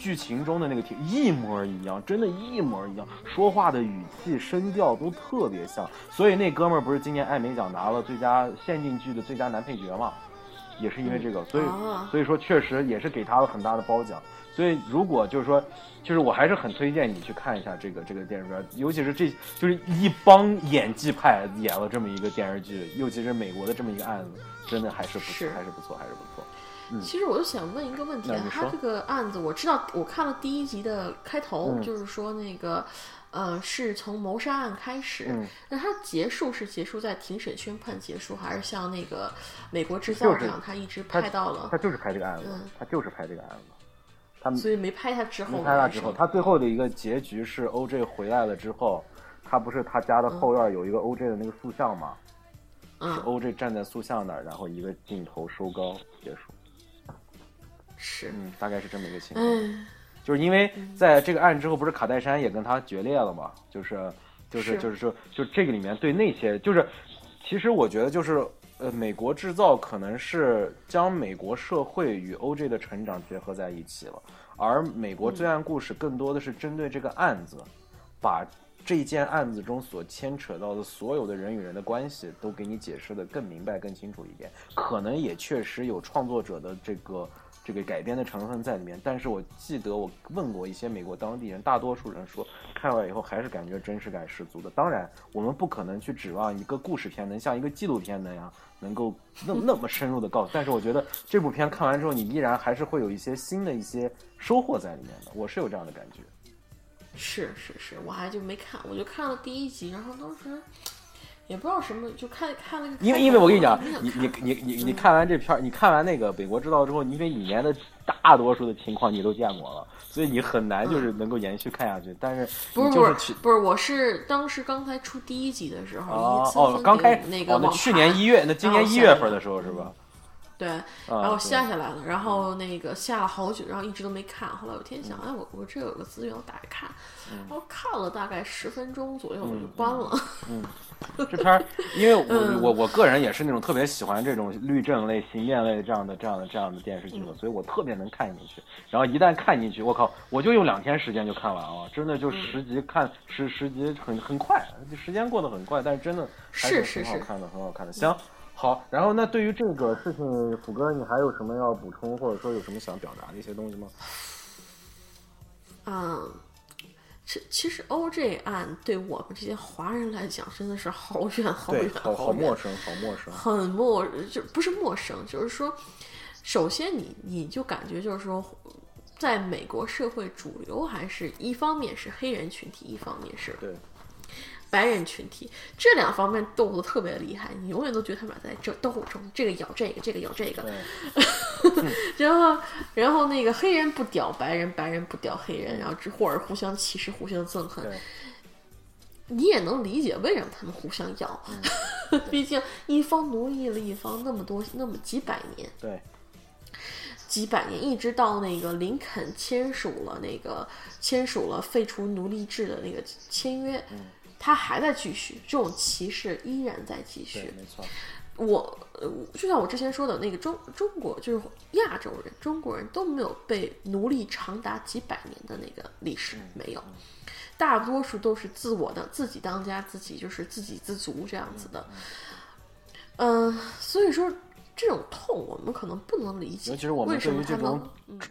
[0.00, 3.06] 剧情中的那个铁一模一样，真的，一模一样。
[3.24, 5.88] 说话的语气、声调都特别像。
[6.10, 10.12] 所以那哥们儿不是今年艾美奖拿了最佳限定剧的最佳男配角嘛？
[10.80, 11.64] 也是因为这个，所以
[12.10, 14.18] 所以说确实也是给他了很大的褒奖。
[14.60, 15.58] 所以，如果就是说，
[16.04, 26.44] 就是我还是很推荐你去看一下这个这个电视剧，尤其是这就是一帮演技派演了这么一个电视剧，尤其是美国的这么一个案子，真的还是不错，还是不错，还是不错。
[26.90, 32.84] 嗯，其实我就想问一个问题啊，他这个案子我知道，我看了第一集的开头，就是说那个
[33.30, 35.34] 呃，是从谋杀案开始，
[35.70, 39.32] 那它结束是结束在庭审宣判结束，还是像那个
[39.70, 41.68] 美国制造这样，他一直拍到了？
[41.70, 42.44] 他就是拍这个案子，
[42.78, 43.64] 他就是拍这个案子。
[44.40, 48.02] 他们所以没拍他之后，没拍他之后，他最后的一个结局是 O.J.
[48.02, 49.04] 回来了之后，
[49.44, 51.28] 他不是他家的后院有一个 O.J.
[51.28, 52.14] 的那个塑像吗？
[53.02, 53.52] 是 O.J.
[53.52, 56.52] 站在塑像那儿，然后一个镜头收高结束。
[57.98, 59.46] 是，嗯，大概是这么一个情况。
[60.24, 63.52] 就是因为在这个案之后，不是卡戴珊也跟他决裂了嘛？
[63.68, 64.10] 就是，
[64.48, 66.88] 就是，就是说，就这个里面对那些，就是，
[67.44, 68.42] 其实我觉得就是。
[68.80, 74.22] 呃，美国制造可能是将美国社会与 OJ 的成长结合在一起了，
[74.56, 77.58] 而美国罪案故事更多的是针对这个案子，
[78.22, 78.46] 把
[78.84, 84.50] 这件案子中所牵扯到的所有的人与人的关系都给你解释的更明白、更清楚一点。
[84.74, 87.28] 可能也确实有创作者的这个。
[87.64, 94.70] 这个改编的成分在里面，但是我记得我问过一些美国当地人，大多数人说看完以后还是感觉真实感十足的。
[94.70, 99.14] 当然，我们不可能去指望一个故事片能像一个纪录片那样能够
[99.46, 105.30] 那那么深入的告诉，但是我觉得这部片看完之后，你依然还是会有一些新的一些收获在里面的。
[105.34, 106.22] 我是有这样的感觉。
[107.14, 110.60] 是是是，我还就没看，我就看了第一集，然后当时。
[111.50, 113.04] 也不知道什么，就看看那个。
[113.04, 117.74] 因为因为我跟你讲，你你你你你看完这片儿，你看完那个《北国之道》之后，因为里面的
[118.22, 122.16] 大多数的情况你都见过了，所以你很难就是能够延续看下去。
[122.20, 129.90] 但是不是不是不是，我是当时刚才出第一集的时候，哦哦，刚开那个那去年一月，那今年一月份的时候是吧？
[130.60, 130.68] 对，
[131.08, 134.46] 然后下下来了，然后那个下了好久，然后一直都没看。
[134.50, 136.90] 后来有天想，哎，我我这有个资源，我打开看，
[137.48, 140.10] 然后看了大概十分钟左右，我就关了。
[140.50, 140.62] 嗯，
[141.16, 141.64] 这片儿，
[141.96, 148.62] 因为我我我个人也是那种特别喜欢这种律政类、刑辩类这样的、这样的、这样的电视剧的，所以我特别能看进去。
[148.90, 154.62] 然后一旦看进去，我靠，我就用两天时间就看完了，真的就十集看十十集很很快，
[155.02, 157.92] 时间过得很快，但是真的还是很好看的，很好看的。
[157.94, 158.14] 行。
[158.60, 163.88] 好，然后那对于这个事情，虎哥，你还有什么要补充，或者说有什么想表达的一些东西吗？
[165.86, 166.30] 嗯，
[167.24, 175.74] 其其实 OJ 案对我们这些华人来讲，真的是好远好远，好好陌生，好陌生，很陌，就不是陌生，就是说，
[176.42, 178.44] 首先你你就感觉就是说，
[179.16, 183.74] 在美国社会主流还是一方面是黑人群体，一方面是对。
[184.70, 190.64] 白人群体这两方面斗得特别厉害，你永远都觉得他们俩在这斗争，这个咬这个，这个咬这个。
[192.16, 192.62] 然后，
[192.94, 197.84] 然后那个黑人不屌白人，白人不屌黑人，然后之或者互相歧视、互相憎恨。
[199.32, 201.40] 你也能理解为什么他们互相咬，
[202.30, 205.70] 毕竟一方奴役了一方那么多、那么几百年。
[205.80, 206.00] 对，
[207.28, 210.66] 几百年，一直到那个林肯签署了那个
[211.00, 213.84] 签署了废除奴隶制的那个签约。
[214.42, 217.52] 他还在继续，这种歧视依然在继续。
[217.54, 217.84] 没错，
[218.36, 226.82] 我呃，就像我之前说的那个中中国，就是亚洲人、中国人都没有被奴隶长达几百年的那个历史，没有，
[227.58, 231.86] 大多数都是自我的自己当家，自己就是自给自足这样子的。
[233.16, 234.32] 嗯，所以说
[234.74, 237.86] 这种痛我们可能不能理解，尤其是我们对于这种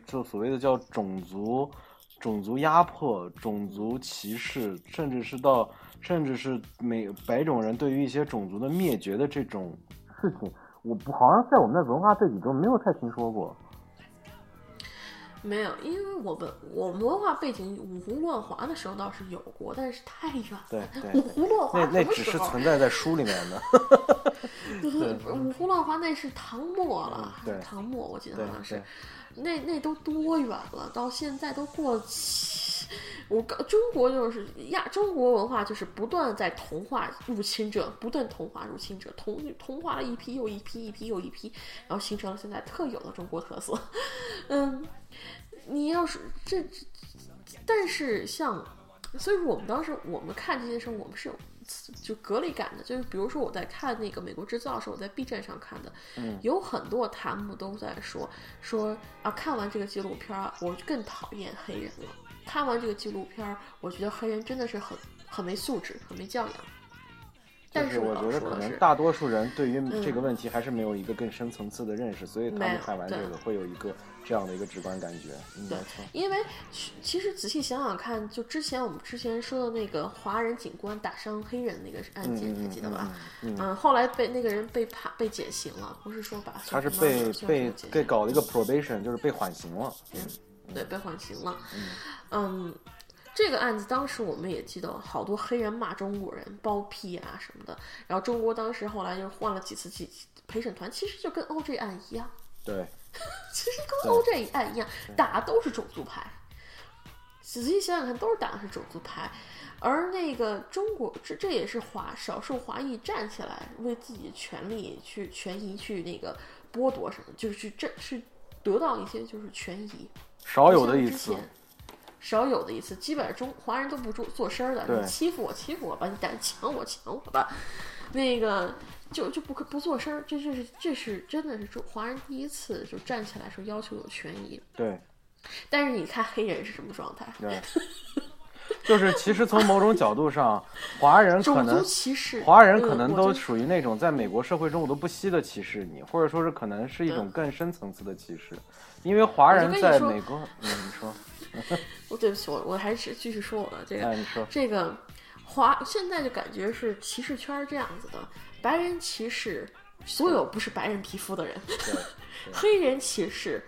[0.07, 1.69] 就所谓的叫种族
[2.19, 5.69] 种族压迫、种族歧视，甚至是到。
[6.01, 9.77] 甚至是每白种人对于一些种族的灭绝的这种
[10.21, 13.55] 事情，我不好像在我们的文化背景中没有太听说过。
[15.41, 20.65] 没有，因为我们我们文化背景五胡乱华的时候倒是有过，但是太远了。
[20.69, 23.61] 对对，五胡乱华那那只是存在在书里面的。
[25.33, 28.83] 五胡乱华那是唐末了，对，唐末我记得好像是，
[29.35, 30.91] 那那都多远了？
[30.93, 32.78] 到现在都过七。
[33.29, 41.51] 我告中国就是亚中国文化就是不断在同化入侵者，不断同化入侵者，同同化了一批又一批，一批又一批，
[41.87, 43.79] 然后形成了现在特有的中国特色。
[44.49, 44.85] 嗯，
[45.67, 46.65] 你要是这，
[47.65, 48.65] 但是像，
[49.17, 51.35] 所以说我们当时我们看这些时候，我们是有
[52.01, 52.83] 就隔离感的。
[52.83, 58.27] 就是比如说我在看那个《美国制造》的时候，我在 B 站上看的，嗯有很多弹幕都在说
[58.61, 62.07] 说啊，看完这个纪录片儿，我更讨厌黑人了。
[62.49, 66.53] 看完这个纪录片儿，我觉得黑人真的是很很没素质，很没教养。
[67.71, 73.93] 但是我我觉得可能大多数人对于嗯这个问题还是没有一个更深层次的认识，所以他们看完这个会有一个
[74.25, 75.29] 这样的一个直观感觉。
[75.69, 76.03] 对错。
[76.11, 76.37] 因为
[76.71, 83.13] 其其实仔细想想看，就之前我们之前说的那个华人警官打伤黑人那个案件，嗯还记得吧？
[83.43, 89.93] 嗯嗯嗯，后来被那个人被判被减刑了，不是说把他是被被被搞了一个 probation，就是被缓刑了。
[90.73, 91.57] 对，被缓刑了。
[92.31, 92.73] 嗯，
[93.33, 97.77] 这个案子当时我们也记得，好多黑人骂中国人包庇啊什么的。
[98.07, 100.09] 然后中国当时后来就换了几次几
[100.47, 102.29] 陪审团，其实就跟 OJ 案一样，
[102.65, 102.85] 对，
[103.53, 106.25] 其实跟 OJ 案一样，打的都是种族牌。
[107.41, 109.31] 仔细想想看，都是打的是种族牌。
[109.79, 116.37] 而那个中国，这这也是华少数华裔站起来为自己的权利去权益去那个
[116.73, 118.23] 剥夺什么，就是去争去
[118.61, 120.09] 得到一些就是权益。
[120.45, 121.35] 少有的一次。
[122.21, 127.49] 少有的一次，基本上中华人都不做做声儿的，你欺负我欺负我吧，你敢抢我抢我吧，
[128.11, 128.75] 那个
[129.09, 134.99] 就就不可不做声儿，这就是这是真的是中华人第一次就站起来说要求有权益，对。
[135.69, 137.25] 但是你看黑人是什么状态？
[137.39, 137.61] 对，
[138.83, 140.61] 就是其实从某种角度上，
[140.99, 148.53] 华人可能歧视，华人可能都属于那种在美国社会中我都不惜的歧视你，或者说是可能是一种更深层次的歧视，
[149.03, 151.13] 因为华人在美国，嗯，你说，
[152.09, 154.95] 我对不起我我还是继续说我的这个哎，你说，这个
[155.43, 158.19] 华现在就感觉是歧视圈这样子的，
[158.61, 159.67] 白人歧视
[160.05, 161.59] 所有不是白人皮肤的人，
[162.53, 163.63] 黑人歧视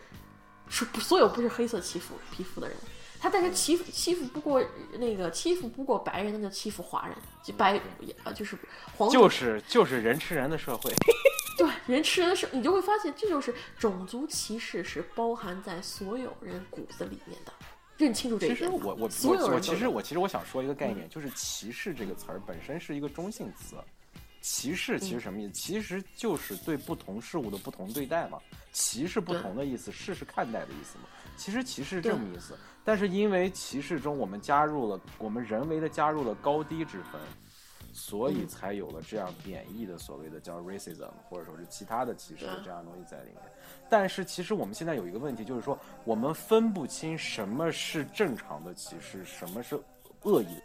[0.70, 2.78] 是不所有不是黑色皮肤皮肤的人。
[3.20, 4.64] 他但是欺负欺负不过
[4.94, 7.80] 那个欺负不过白人，那就欺负华人，就白
[8.24, 8.58] 呃就是
[8.98, 10.92] 黄就是就是人吃人的社会，
[11.62, 17.54] 对人吃人的时候，你就会发现这就是种族歧视是包含在所有人骨子里面的，
[17.98, 18.78] 认清楚这一点吧。
[18.78, 19.10] 其实我我
[19.48, 23.76] 我我其实我其实我想说一个概念，就是歧视这个词儿本身是一个中性词。
[24.42, 25.54] 歧视其实什么意思？
[25.54, 28.40] 其实就是对不同事物的不同对待嘛。
[28.72, 31.04] 歧视不同的意思，视是看待的意思嘛。
[31.38, 37.22] 其实歧视是这么意思，但是因为歧视中我们加入了我们人为的加入了高低之分，
[37.94, 43.42] 所以才有了这样贬义的所谓的叫 racism，或者说是其他的歧视的这样的东西在里面。
[43.90, 49.80] 但是其实我们现在有一个问题，就是说我们分不清什么是正常的歧视，什么是
[50.24, 50.62] 恶意的。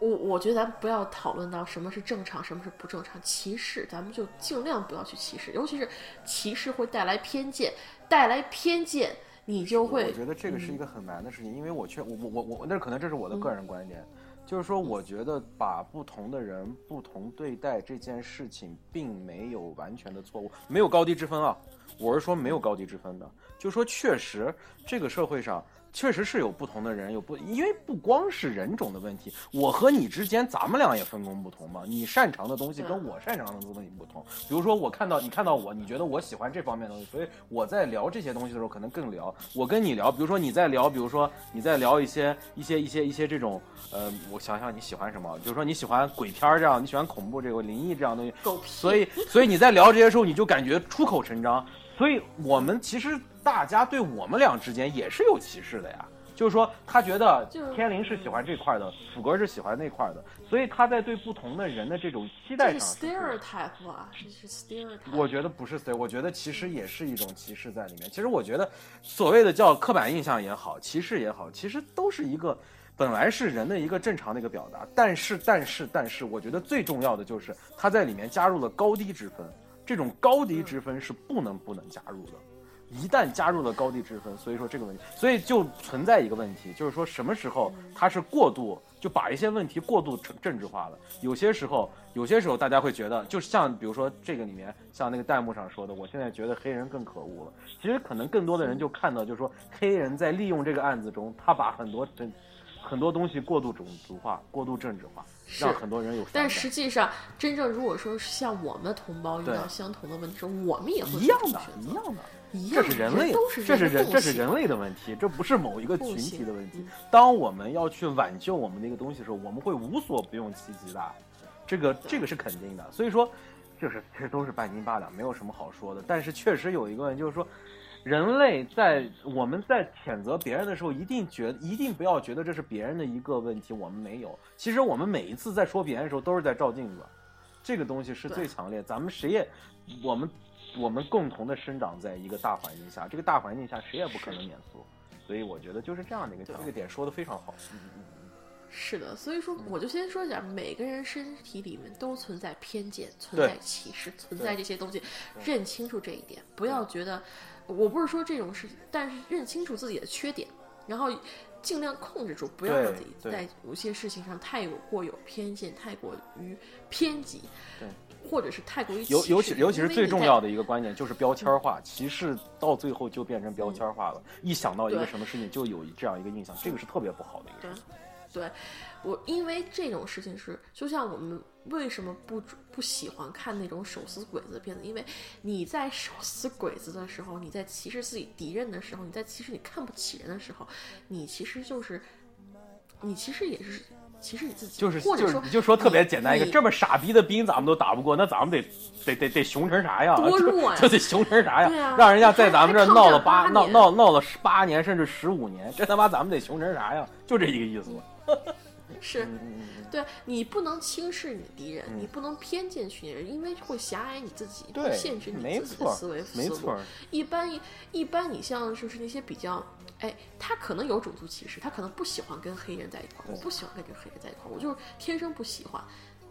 [0.00, 3.20] 我我觉得咱们不要讨论到什么是正常，什么是不正常。
[3.22, 5.88] 歧视，咱们就尽量不要去歧视，尤其是
[6.24, 7.72] 歧视会带来偏见，
[8.08, 14.04] 带来偏见，你就会我觉得这个是一个很难的事情，因为我确我我我我，那可能这是我的个人观点，
[14.46, 21.56] 就是说，我觉得把不同的人不同对待这件事情，并没有完全的错误，没有高低之分啊。
[21.98, 24.54] 我是说没有高低之分的，就说确实
[24.86, 25.64] 这个社会上。
[25.94, 31.84] 确实是有不同的人，有不，因为不光是人种的问题，我和你之间，咱们俩也分工不同嘛。
[31.86, 34.22] 你擅长的东西跟我擅长的东西不同。
[34.48, 39.32] 比如说，我看到你看到我，你觉得我喜欢这方面的东西，所以我在聊这些东西的时候，可能更聊。
[39.54, 48.62] 我跟你聊，比如说你在聊，比如说你在聊一些一些一些一些这种，呃，我想想你喜欢什么，比如说你喜欢鬼片儿这样，你喜欢恐怖这个灵异这样东西，狗屁。
[48.66, 51.64] 所以所以你在聊这些时候，你就感觉出口成章。
[51.96, 56.04] 所以我们其实大家对我们俩之间也是有歧视的呀。
[56.34, 65.16] 就是说，他觉得天灵是喜欢这块的，福格是喜欢那块的，所以他在对不同的人的这种期待上 stereotype 啊，这是 stereotype。
[65.16, 68.10] 我觉得不是 stay，我觉得其实也是一种歧视在里面。
[68.10, 68.68] 其实我觉得，
[69.00, 72.58] 所谓的叫刻板印象也好，歧视也好，其实都是一个
[72.96, 74.84] 本来是人的一个正常的一个表达。
[74.92, 79.46] 但是，但是，但是，我觉得最重要的就是他在里面加入了高低之分，
[79.86, 82.32] 这种高低之分是不能不能加入的。
[83.00, 90.98] 一旦加入了高低之分，所以说这个问题，所以就存在一个问题，就是说什么时候它是过度，就把一些问题过度政政治化了。
[91.20, 97.52] 有些时候，有些时候大家会觉得，就像比如说这个里面，像那个弹幕上说的，我现在觉得黑人更可恶了。
[97.82, 102.32] 其实可能更多的人就看到，就是说黑人在利用这个案子中，他把很多真。
[102.86, 105.24] 很多东西过度种族化、过度政治化，
[105.58, 106.50] 让很多人有但。
[106.50, 112.20] 实际上，真正如果说是像我们的同胞遇到相同的问题时，我们也会一样的，一样的。
[112.54, 113.32] 一样，这是人类，
[113.66, 116.88] 这是人，这是人类的问题，这不是某一个群体的问题嗯。
[117.10, 121.02] 当我们要去挽救我们的一个东西的时候，我们会无所不用其极的，
[121.66, 122.86] 这个这个是肯定的。
[122.92, 123.28] 所以说，
[123.80, 126.02] 就是这都是半斤八两，没有什么好说的。
[126.06, 127.46] 但是确实有一个问题，就是说，
[128.04, 134.38] 人类在我们在谴责别人的时候，一定觉一定不要觉得这是别人的一个问题，我们没有。
[134.56, 137.02] 其实我们每一次在说别人的时候，都是在照镜子，
[137.62, 138.82] 这个东西是最强烈。
[138.82, 139.48] 咱们谁也，
[140.02, 140.28] 我们
[140.76, 144.84] 我们共同的生长在一个大环境下，这个大环境下谁也不可能免俗。
[145.26, 147.54] 所以我觉得就是这样的一个对这个点说的非常好。
[147.72, 148.04] 嗯嗯嗯
[148.76, 155.00] 是的，所以说我就先说一下，每个人身体里面都存在偏见、存在歧视、存在这些东西，
[155.44, 157.22] 认清楚这一点，不要觉得，
[157.68, 160.48] 我不是说这种事情，但是认清楚自己的缺点，
[160.88, 161.08] 然后
[161.64, 166.56] 尽量控制住，不要让自己在某些事情上太过过有偏见、太过于
[166.90, 167.40] 偏激，
[167.80, 167.88] 对，
[168.30, 174.22] 或者是太过于尤尤其尤其是最重要的一个观点就是标签化，歧视到最后就变成标签化了。
[174.42, 177.84] 一想到一个什么事情就有这样一个印象，这个是特别不好的一个事情。
[178.34, 178.50] 对，
[179.04, 185.04] 我因为这种事情是，就像我们为什么不不喜欢看那种手撕鬼子的片子，因为
[185.42, 190.66] 你在手撕鬼子的时候，你在歧视自己敌人的时候，你在歧视你看不起人的时候，
[191.06, 192.02] 你其实就是，
[193.00, 193.80] 你其实也是
[194.20, 198.62] 其实你自己，就是或者说就是你就说特别简单一个，这么傻逼的兵咱们都打不过，那咱们得
[199.04, 200.16] 得得得熊成啥样？
[200.16, 201.96] 多弱呀就得熊成啥对啊样？
[201.96, 207.08] 让人家在咱们这儿闹了八闹闹闹了十八年甚至十五年，这他妈咱们得熊成啥样？
[207.26, 207.90] 就这一个意思。
[209.16, 216.48] 嗯嗯，对你不能轻视你的敌人，嗯你不能偏见去人，因为会狭隘你自己，会限制你自己的思维思路。
[216.48, 216.78] 没错，
[217.10, 217.60] 一般
[217.92, 219.64] 一般，你像就是那些比较，
[220.00, 225.82] 哎，他可能有种族歧视，他可能不喜欢跟黑人在一块儿，我不喜欢跟这个黑人在一块儿，我就是天生不喜欢，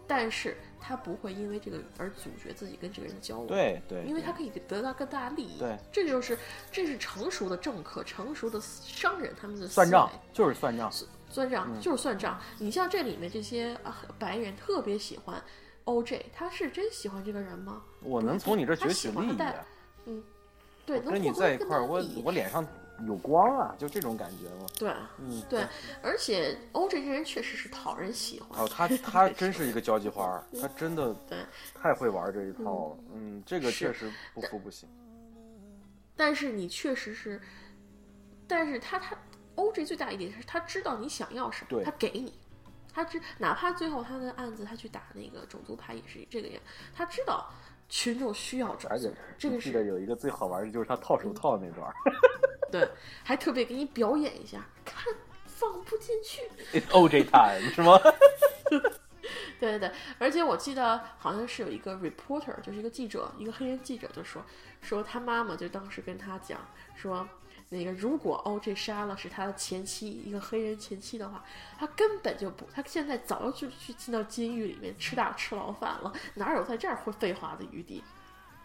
[0.06, 3.46] 但是他不会因为这个而阻绝自己跟这个人的交往。。
[3.46, 6.38] 对对，因为他可以得到更大的利益，对，这就是
[6.72, 10.90] 这是成熟的政客、成熟的商人他们的算账就是算账。
[11.34, 12.40] 算账、嗯就是算账。
[12.58, 15.42] 你像这里面这些啊白人特别喜欢
[15.84, 17.82] OJ，他是真喜欢这个人吗？
[18.02, 19.66] 我能从你这他攫取利益喜欢他带啊，
[20.86, 22.64] 对，跟你在一块儿，我我脸上
[23.08, 24.66] 有光啊，就这种感觉嘛。
[24.78, 25.66] 对嗯，对，
[26.00, 28.60] 而且 OJ 这人确实是讨人喜欢。
[28.62, 31.38] 哦，他 他真是一个交际花，他真的对，
[31.74, 32.96] 太会玩这一套了。
[33.12, 34.88] 嗯，这个确实不服不行。
[36.16, 37.40] 但是你确实是，
[38.46, 39.16] 但是他他
[39.56, 42.32] OJ 最大一点是他知道你想要什么，他给你。
[42.92, 46.62] 他知，哪怕最后他的案子他去打那个种族牌也是这个样，
[46.94, 47.52] 他知道
[47.88, 51.94] 群众需要种而且，这个记得是有一个最好玩的就是他套手套那段儿
[52.70, 52.88] 对，
[53.24, 55.12] 还特别给你表演一下，看
[55.44, 56.42] 放不进去。
[56.78, 57.98] It's OJ time 是吗？
[59.58, 64.40] 对对对，而且我记得好像是有一个 reporter，就是一个记者，一个黑人记者就说，
[64.80, 66.60] 说他妈妈就当时跟他讲
[66.94, 67.26] 说，
[67.70, 71.44] 那个如果 OJ 杀了是他的前妻，一个黑人前妻的话，
[71.78, 78.04] 他根本就不，他现在早就去进到监狱里面吃大吃牢饭了，哪有在这儿会废话的余地？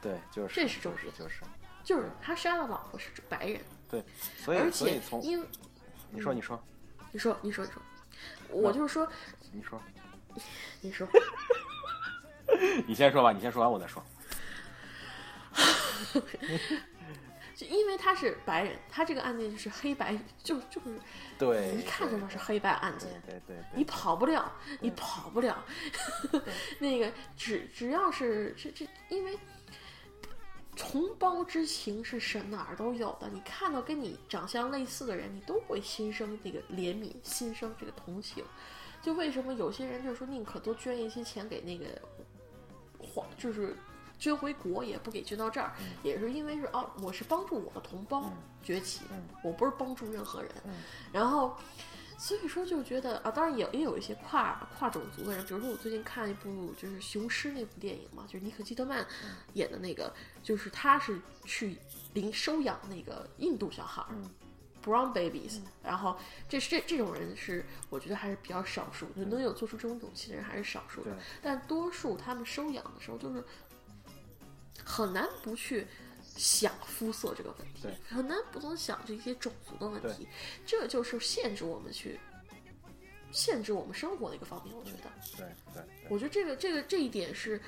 [0.02, 1.42] 对，就是这是就是重点就是，
[1.84, 4.04] 就是他杀了老婆是白人，对，
[4.38, 5.48] 所而以所以且从因为
[6.12, 6.62] 你说你说
[7.12, 7.82] 你说你说你说，
[8.50, 9.08] 我就是说
[9.52, 9.82] 你说，
[10.82, 11.08] 你说。
[12.88, 14.04] 你先说吧，你先说完我再说。
[17.60, 20.98] 就因为他是白人，他这个案件就是黑白，就就是
[21.38, 24.50] 对，一看就知道是黑白案件，对对对你跑不了，
[24.80, 25.62] 你跑不了。
[26.80, 29.38] 那个只只要是这这，因为
[30.74, 38.42] 同胞之情是神哪儿都有的，你看到跟你长相类似的人，你都会心生这个怜悯，心生这个同情。
[39.02, 41.86] 就为什么有些人就是说宁可多捐一些钱给那个
[42.98, 43.76] 黄，就是
[44.20, 45.72] 捐回国，也不给捐到这儿，
[46.04, 50.52] 也是因为是哦，我是帮助我的同胞崛起，嗯我不是帮助任何人。
[50.66, 50.74] 嗯。
[51.12, 51.58] 然后，
[52.18, 60.14] 所以说就觉得啊，当然也也有一些跨跨种族的人，比如说我最近看一部就是《雄狮》那部电影嘛，就是尼可基德曼嗯演的那个，
[60.44, 61.78] 就是他是去
[62.14, 64.04] 领收养那个印度小孩
[64.84, 66.18] Brown babies，、然后
[66.48, 73.44] 这是这这种人是我觉得还是比较少数，就能有做出这种勇气的人还是少数的，但多数他们收养的时候就是
[74.84, 75.88] 很难不去
[76.36, 80.28] 想肤色这个问题，很难不能想这些种族的问题，
[80.66, 82.20] 这就是限制我们去
[83.32, 84.76] 限制我们生活的一个方面。
[84.76, 87.62] 我觉得，对对对，我觉得这个这个这一点是。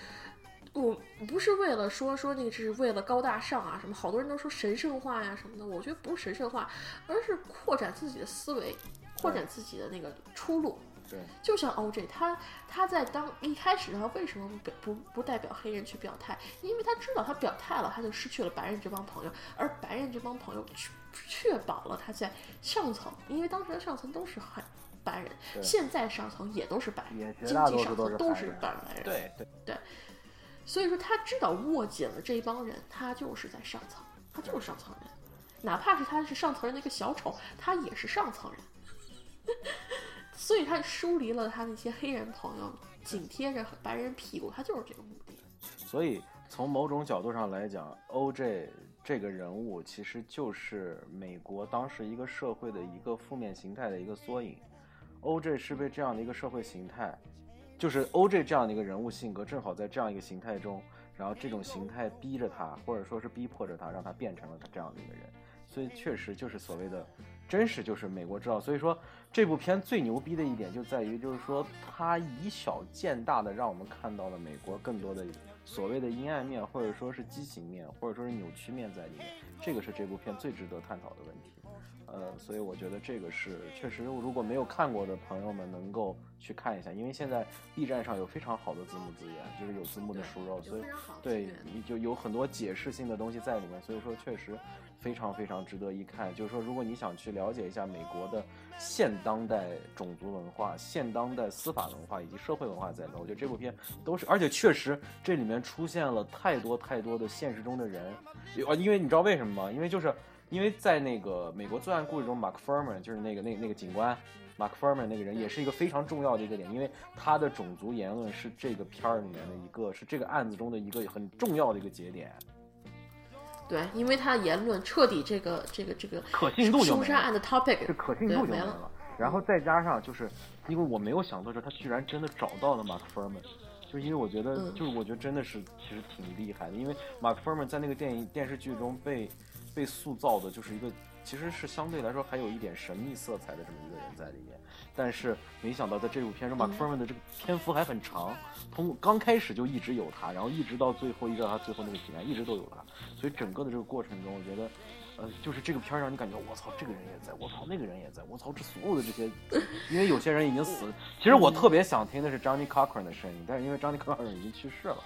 [0.74, 0.98] 我
[1.28, 6.72] 不是为了说说那个，是为了高大上啊什么，好多人都说神圣化呀什么的，我觉得不是神圣化，
[7.08, 8.74] 而是扩展自己的思维，
[9.18, 10.80] 扩展自己的那个出路。
[11.12, 12.38] 对，就像 OJ，他
[12.70, 16.40] 他在当一开始他为什么不不不代表黑人去表态？
[16.62, 20.90] 因为他知道他表态了，他就失去了白人这帮朋友，而白人这帮朋友确
[21.28, 22.32] 确保了他在
[22.62, 24.64] 上层，因为当时的上层都是很
[25.04, 25.30] 白人，
[25.62, 29.32] 现在上层也都是白人，经济上层都是白人白白人，对
[29.66, 29.78] 对，
[30.66, 34.02] 所以说他知道握紧了这一帮人，他就是在上层，
[34.34, 35.12] 他就是上层人，
[35.62, 38.62] 哪怕是他是上层人的一个小丑，他也是上层人。
[40.42, 42.74] 所以他疏离了他那些黑人朋友，
[43.04, 45.36] 紧贴着白人屁股，他就是这个目的。
[45.62, 46.20] 所以
[46.50, 48.70] 从某种角度上来讲，OJ
[49.04, 54.58] 这个人物其实就是美国当时一个社会的一个负面形态的一个缩影。
[55.22, 57.16] OJ 是被这样的一个社会形态，
[57.78, 60.82] 就是 OJ 这样的一个人物性格，正好在这样一个形态中，
[61.16, 65.22] 然后这种形态逼着他，或者说是逼迫着他，让他变成了他这样的一个人。
[65.70, 67.06] 所以确实就是所谓的
[67.48, 68.60] 真实，就是美国知道。
[68.60, 68.98] 所以说
[69.34, 75.26] 这部片最牛逼的一点就在于，就是说它以小见大的让我们看到了美国更多的
[75.64, 79.26] 所谓的阴暗面，或者说是畸形面，或者说是扭曲面在里面。
[79.62, 81.50] 这个是这部片最值得探讨的问题。
[82.14, 87.46] 呃，所以我觉得这个是确实，如果没有看过的朋友们能够去看一下，因为现在
[87.76, 90.82] B 站上有非常好的字幕资源，就是有字幕的熟肉，所以
[91.22, 94.58] 对你就有很多解释性的东西在里面，所以说确实
[95.00, 96.34] 非常非常值得一看。
[96.36, 98.44] 就是说，如果你想去了解一下美国的
[98.78, 108.14] 现当代种族文化、现当代司法文化以及社会文化在里面，我觉得这部片都是，而且确实这里面出现了太多太多的现实中的人，
[108.68, 109.72] 啊因为你知道为什么吗？
[109.72, 110.14] 因为就是
[110.52, 114.16] 因为在那个美国作案故事中，Mark Furman 就是那个那那个警官。
[114.58, 122.32] Mark Furman 那个人也是一个非常重要的一个点，因为他的种族言论是这个片儿里面的一个，是这个案子中的一个很重要的一个节点。
[123.68, 128.92] 对，因为他的言论彻底这个这个这个可信度就凶杀案的 topic 是可信度就没了。
[129.18, 130.30] 然后再加上就是，
[130.68, 133.42] 因为我没有想到是他居然真的找到了 Mark Furman，
[133.86, 139.30] 就是因为我觉得，嗯就是我觉得真的是其实挺厉害的，因为 Mark Furman 在那个电影电视剧中被
[139.74, 140.92] 被塑造的就是一个
[141.24, 144.60] 其实是相对来说还有一点神秘色彩的这么一个人在里面，
[144.96, 148.36] 但是没想到在这部片中，Mark 嗯 Furman 的这个篇幅还很长，
[148.74, 152.84] 从刚开始就一直有他，然后一直到最后一直到他最后那个平安，一直都有他，
[153.16, 154.70] 所以整个的这个过程中，我觉得。
[155.18, 159.30] 呃，就是这个片儿让你感觉，我操，这个人也在，我操，那个人也在，我操，这所有的这些，
[159.92, 160.94] 因为有些人已经死了。
[161.20, 164.98] 其实我特别想听的是 Johnny Cochran 的声音，但是因为 Johnny Cochran 已经去世了，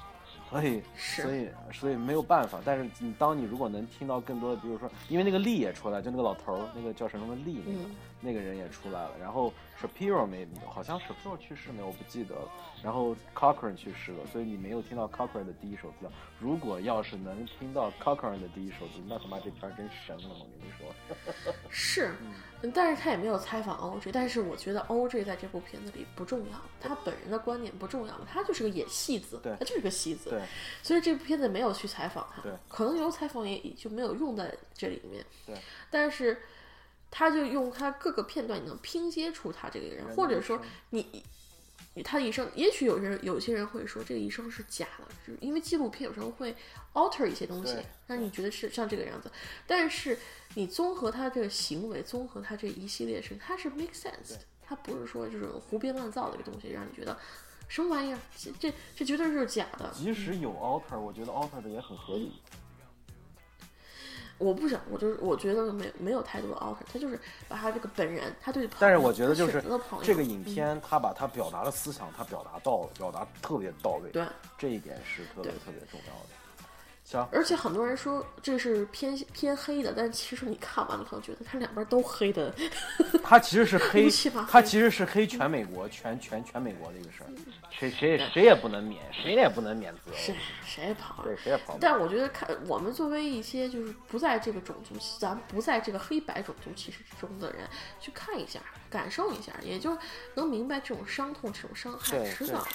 [0.62, 2.60] 所以 所以所以没有办法。
[2.64, 7.92] 但是你当你如果能听到更多的，比如说，因为那个力也出来，就那个老头儿，那个叫什么力，那个、嗯
[8.22, 9.12] 那个人也出来了。
[9.22, 12.50] 然后 Shapiro 没，好像 Shapiro 去世没有，我不记得了。
[12.84, 16.12] 然后 Cochran 去世了，所以你没有听到 Cochran 的第一首资料。
[16.40, 21.54] 如果要是能听到 Cochran 的第一首资料，那他妈这片儿真神了，我跟你说。
[21.70, 30.42] 是，嗯但是他也没有采访 OJ，但是我觉得 OJ 在这部片子里不重要，他本人的观点不重要，他就是个演戏子，对他就是个戏子，对，
[30.82, 35.56] 所以这部片子没有去采访他，对可能有采访也也就没有用在这里面，对，
[35.92, 36.42] 但是
[37.18, 40.60] 他就用他各个片段，你能拼接出他这个人，或者说
[40.90, 41.24] 你。
[42.04, 46.54] 他的一生，也许有人有些人会说这个一生是假的，就是因为纪录片有时候会
[46.92, 49.32] alter 一些东西对，让你觉得是像这个样子。
[49.66, 50.18] 但是
[50.56, 57.18] 你综合他这个行为，综合他这一系列事，他是 make sense 的，他不是说这种胡编乱造的一个东西，让你觉得
[57.70, 59.90] 什么玩意儿，这这这绝对是假的。
[59.94, 62.34] 即使有 alter，我觉得 alter 的也很合理。
[64.38, 69.64] 我不想，我就是我觉得没没有太多的 alter，他就是把他这个本人，他对朋友，但是我觉得就是
[70.04, 74.26] 这个影片，他把他表达的思想，他表达到了，表达特别到位，对。
[74.58, 76.35] 这一点是特别特别重要的。
[77.06, 82.52] 行，而且很多人说这是偏偏黑的，但其实你看完了可能觉得它两边都黑的。
[83.24, 87.30] 它其实是黑乌漆嘛，他其实是黑全美国，全全全美国的一个事儿，
[87.70, 90.12] 谁谁也谁也不能免，谁也不能免责。
[90.16, 90.36] 谁
[90.66, 91.38] 谁也跑了对，。
[91.38, 91.78] 谁也跑不了。
[91.80, 97.68] 但我觉得看我们作为一些就是不在这个种族，咱不在这个黑白种族歧视之中的人，
[98.00, 98.60] 去看一下，
[98.96, 99.98] 感受一下，也就
[100.36, 102.66] 能明白这种伤痛、这种伤害，迟早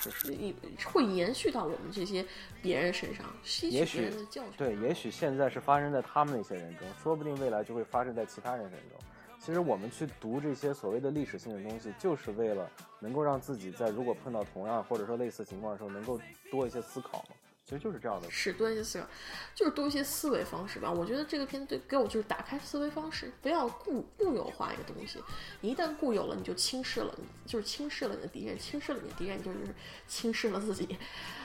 [0.84, 2.22] 会延续到我们这些
[2.60, 4.52] 别人身上，吸也许取别人的教训。
[4.58, 8.98] 对，也许现在是发生在他们那些人中，说不定未来就会发生在其他人身中。
[9.38, 17.34] 其实我们去读这些所谓的历史性的东西，就是为了能够让自己在如果碰到同样或者说类似情况的时候，能够多一些思考嘛。
[17.70, 18.28] 其实就是这样的。
[18.28, 19.06] 是多一些思考，
[19.54, 20.90] 就是多一些思维方式吧。
[20.90, 25.22] 我觉得这个片子对给我就是打开思维方式，不要固固有化一个东西。
[25.60, 29.58] 你一旦固有了，你就轻视了，你就是轻视了你的敌人，轻视了你的敌人，你就是
[30.08, 30.98] 轻视了自己。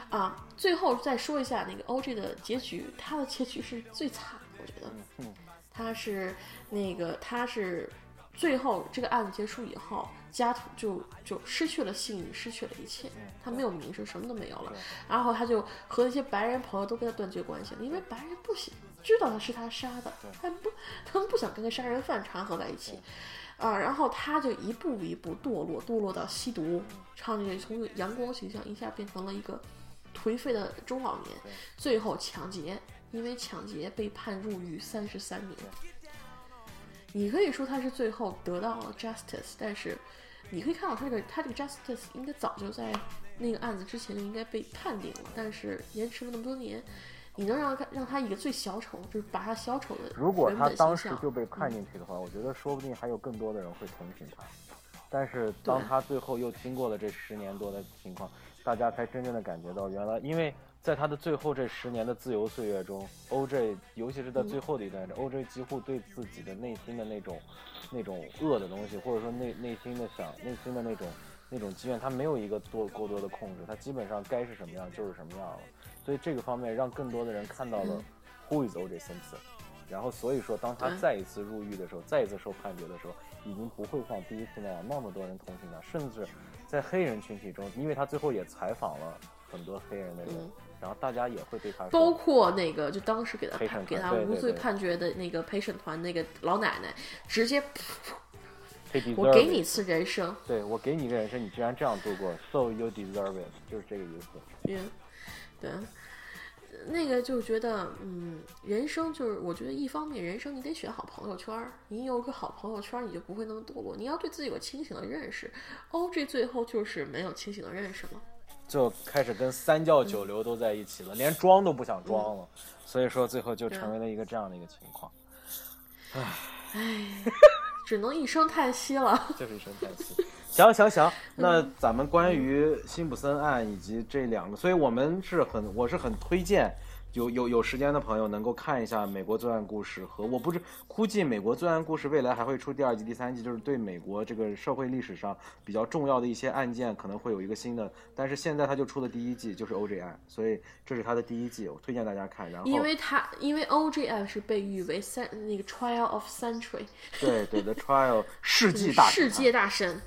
[0.09, 4.91] 啊，最后再说一下那个 OG 的结局，他的结局是最惨的，我觉得。
[5.19, 5.32] 嗯，
[5.71, 6.36] 他是
[6.71, 7.88] 那个他是
[8.36, 13.09] 最后这个案子结束以后，家徒就就失去了信誉，失去了一切，
[13.43, 14.73] 他没有名声，什么都没有了。
[15.07, 20.11] 然后他就和那些白人朋友都跟他断绝关系了，因为白人不喜知道他是他杀的，
[20.41, 20.69] 他不
[21.05, 22.99] 他们不想跟个杀人犯掺和在一起。
[23.57, 26.83] 啊，然后他就一步一步堕落，堕落到吸毒，
[27.15, 29.57] 唱这从阳光形象一下变成了一个
[30.13, 31.29] 颓废的中老年，
[31.77, 32.77] 最后抢劫，
[33.13, 35.57] 因为抢劫被判入狱三十三年。
[37.16, 39.97] 你可以说他是最后得到了 justice，但是
[40.49, 42.91] 你可以看到他这个他这个 justice 应该早就在
[43.38, 46.84] 那个案子之前就应该被判定了，但是延迟了那么多年。
[47.38, 54.43] 你能让他让他一个最小丑，就是把他小丑的如果他当时就被判进去的话，我觉得说不定还有更多的人会同情他。
[55.09, 58.30] 但是当他最后又经过了这十年多的情况，
[58.61, 60.53] 大家才真正的感觉到，原来因为
[60.86, 67.39] 在他的最后这十年的自由岁月中，OJ 尤其是在最后的一段，OJ 几乎对自己的内心的那种
[67.89, 71.07] 那种恶的东西，或者说内内心的想内心的那种
[71.49, 75.59] 那种积怨，他没有一个多过多的控制，他基本上该是什么样就是什么样了。
[76.05, 77.99] 所以这个方面让更多的人看到了
[78.47, 78.99] Who is O.J.
[78.99, 79.39] Simpson，
[79.89, 86.27] 然后所以说当他再一次入狱的时候，再一次受判决的时候，已经不会像第一次那样那么多人同情他，甚至
[86.67, 89.17] 在黑人群体中，因为他最后也采访了
[89.51, 90.33] 很多黑人的人，
[90.82, 96.93] 然后大家也会对他，包括那个就当时给他判给他无罪判决的那个陪审团那个老奶奶，
[97.28, 97.61] 直接，
[99.15, 104.28] 我给你一次人生，对我给你一个人生，你居然这样度过，So you deserve it，就是这个意思。
[104.69, 104.91] 嗯。
[105.61, 105.71] 对，
[106.88, 113.95] 那个就觉得，嗯，人生就是，我觉得一方面，人生你得选好朋友圈儿，你有个好朋友圈儿，你就不会那么堕落。
[113.97, 115.49] 你要对自己有清醒的认识。
[115.91, 116.26] O.G.
[116.26, 118.21] 最后就是没有清醒的认识了，
[118.68, 122.47] 就开始跟三教九流都在一起了，连装都不想装了，
[122.86, 125.11] 所以说最后就成为了一个这样的一个情况。
[126.74, 127.24] 唉，
[127.86, 130.26] 只能一声叹息了，就是一声叹息。
[130.49, 136.74] 行行行，那咱们关于辛普森案以及这两个，所以我们是很，我是很推荐
[137.16, 152.51] 有有有时间的朋友能够看一下《美国罪案故事》和我不是估计《美国罪案故事》未来还会出第二季、第三季，就是对美国这个社会历史上比较重要的一些案件可能会有一个新的，但是现在他就出了第一季，就是 OJ 案，所以这是他的第一季，我推荐大家看。
[152.51, 156.86] 然后因为他因为 OJ 案是被誉为三那个 Trial of Century，
[157.22, 160.01] 对对的 Trial 世纪大世界大神。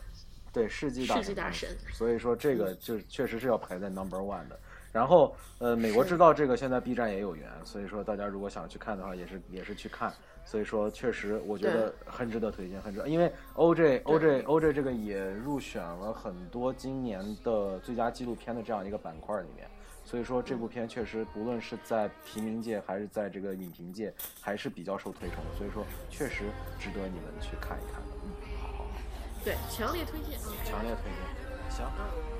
[0.50, 4.58] 对世纪大大神，所以说这个就确实是要排在 number one 的。
[4.92, 10.12] 然后呃，美国制造这个现在 B 站也有源，所以说大家如果想去看的话，也是也是去看。
[10.44, 13.02] 所以说确实我觉得很值得推荐，很值。
[13.06, 19.68] 因为 OJ OJ OJ 这个也入选了很多今年的最佳纪录片的这样一个板块里面。
[20.06, 24.10] 所以说这部片确实不论是在平民界还是在这个影评界，
[24.40, 25.58] 还是比较受推崇的。
[25.58, 26.44] 所以说确实
[26.78, 28.00] 值得你们去看一看。
[28.24, 28.86] 嗯，好
[29.44, 30.48] 对，强烈推荐啊！
[30.64, 32.37] 强烈推荐，行，行，好。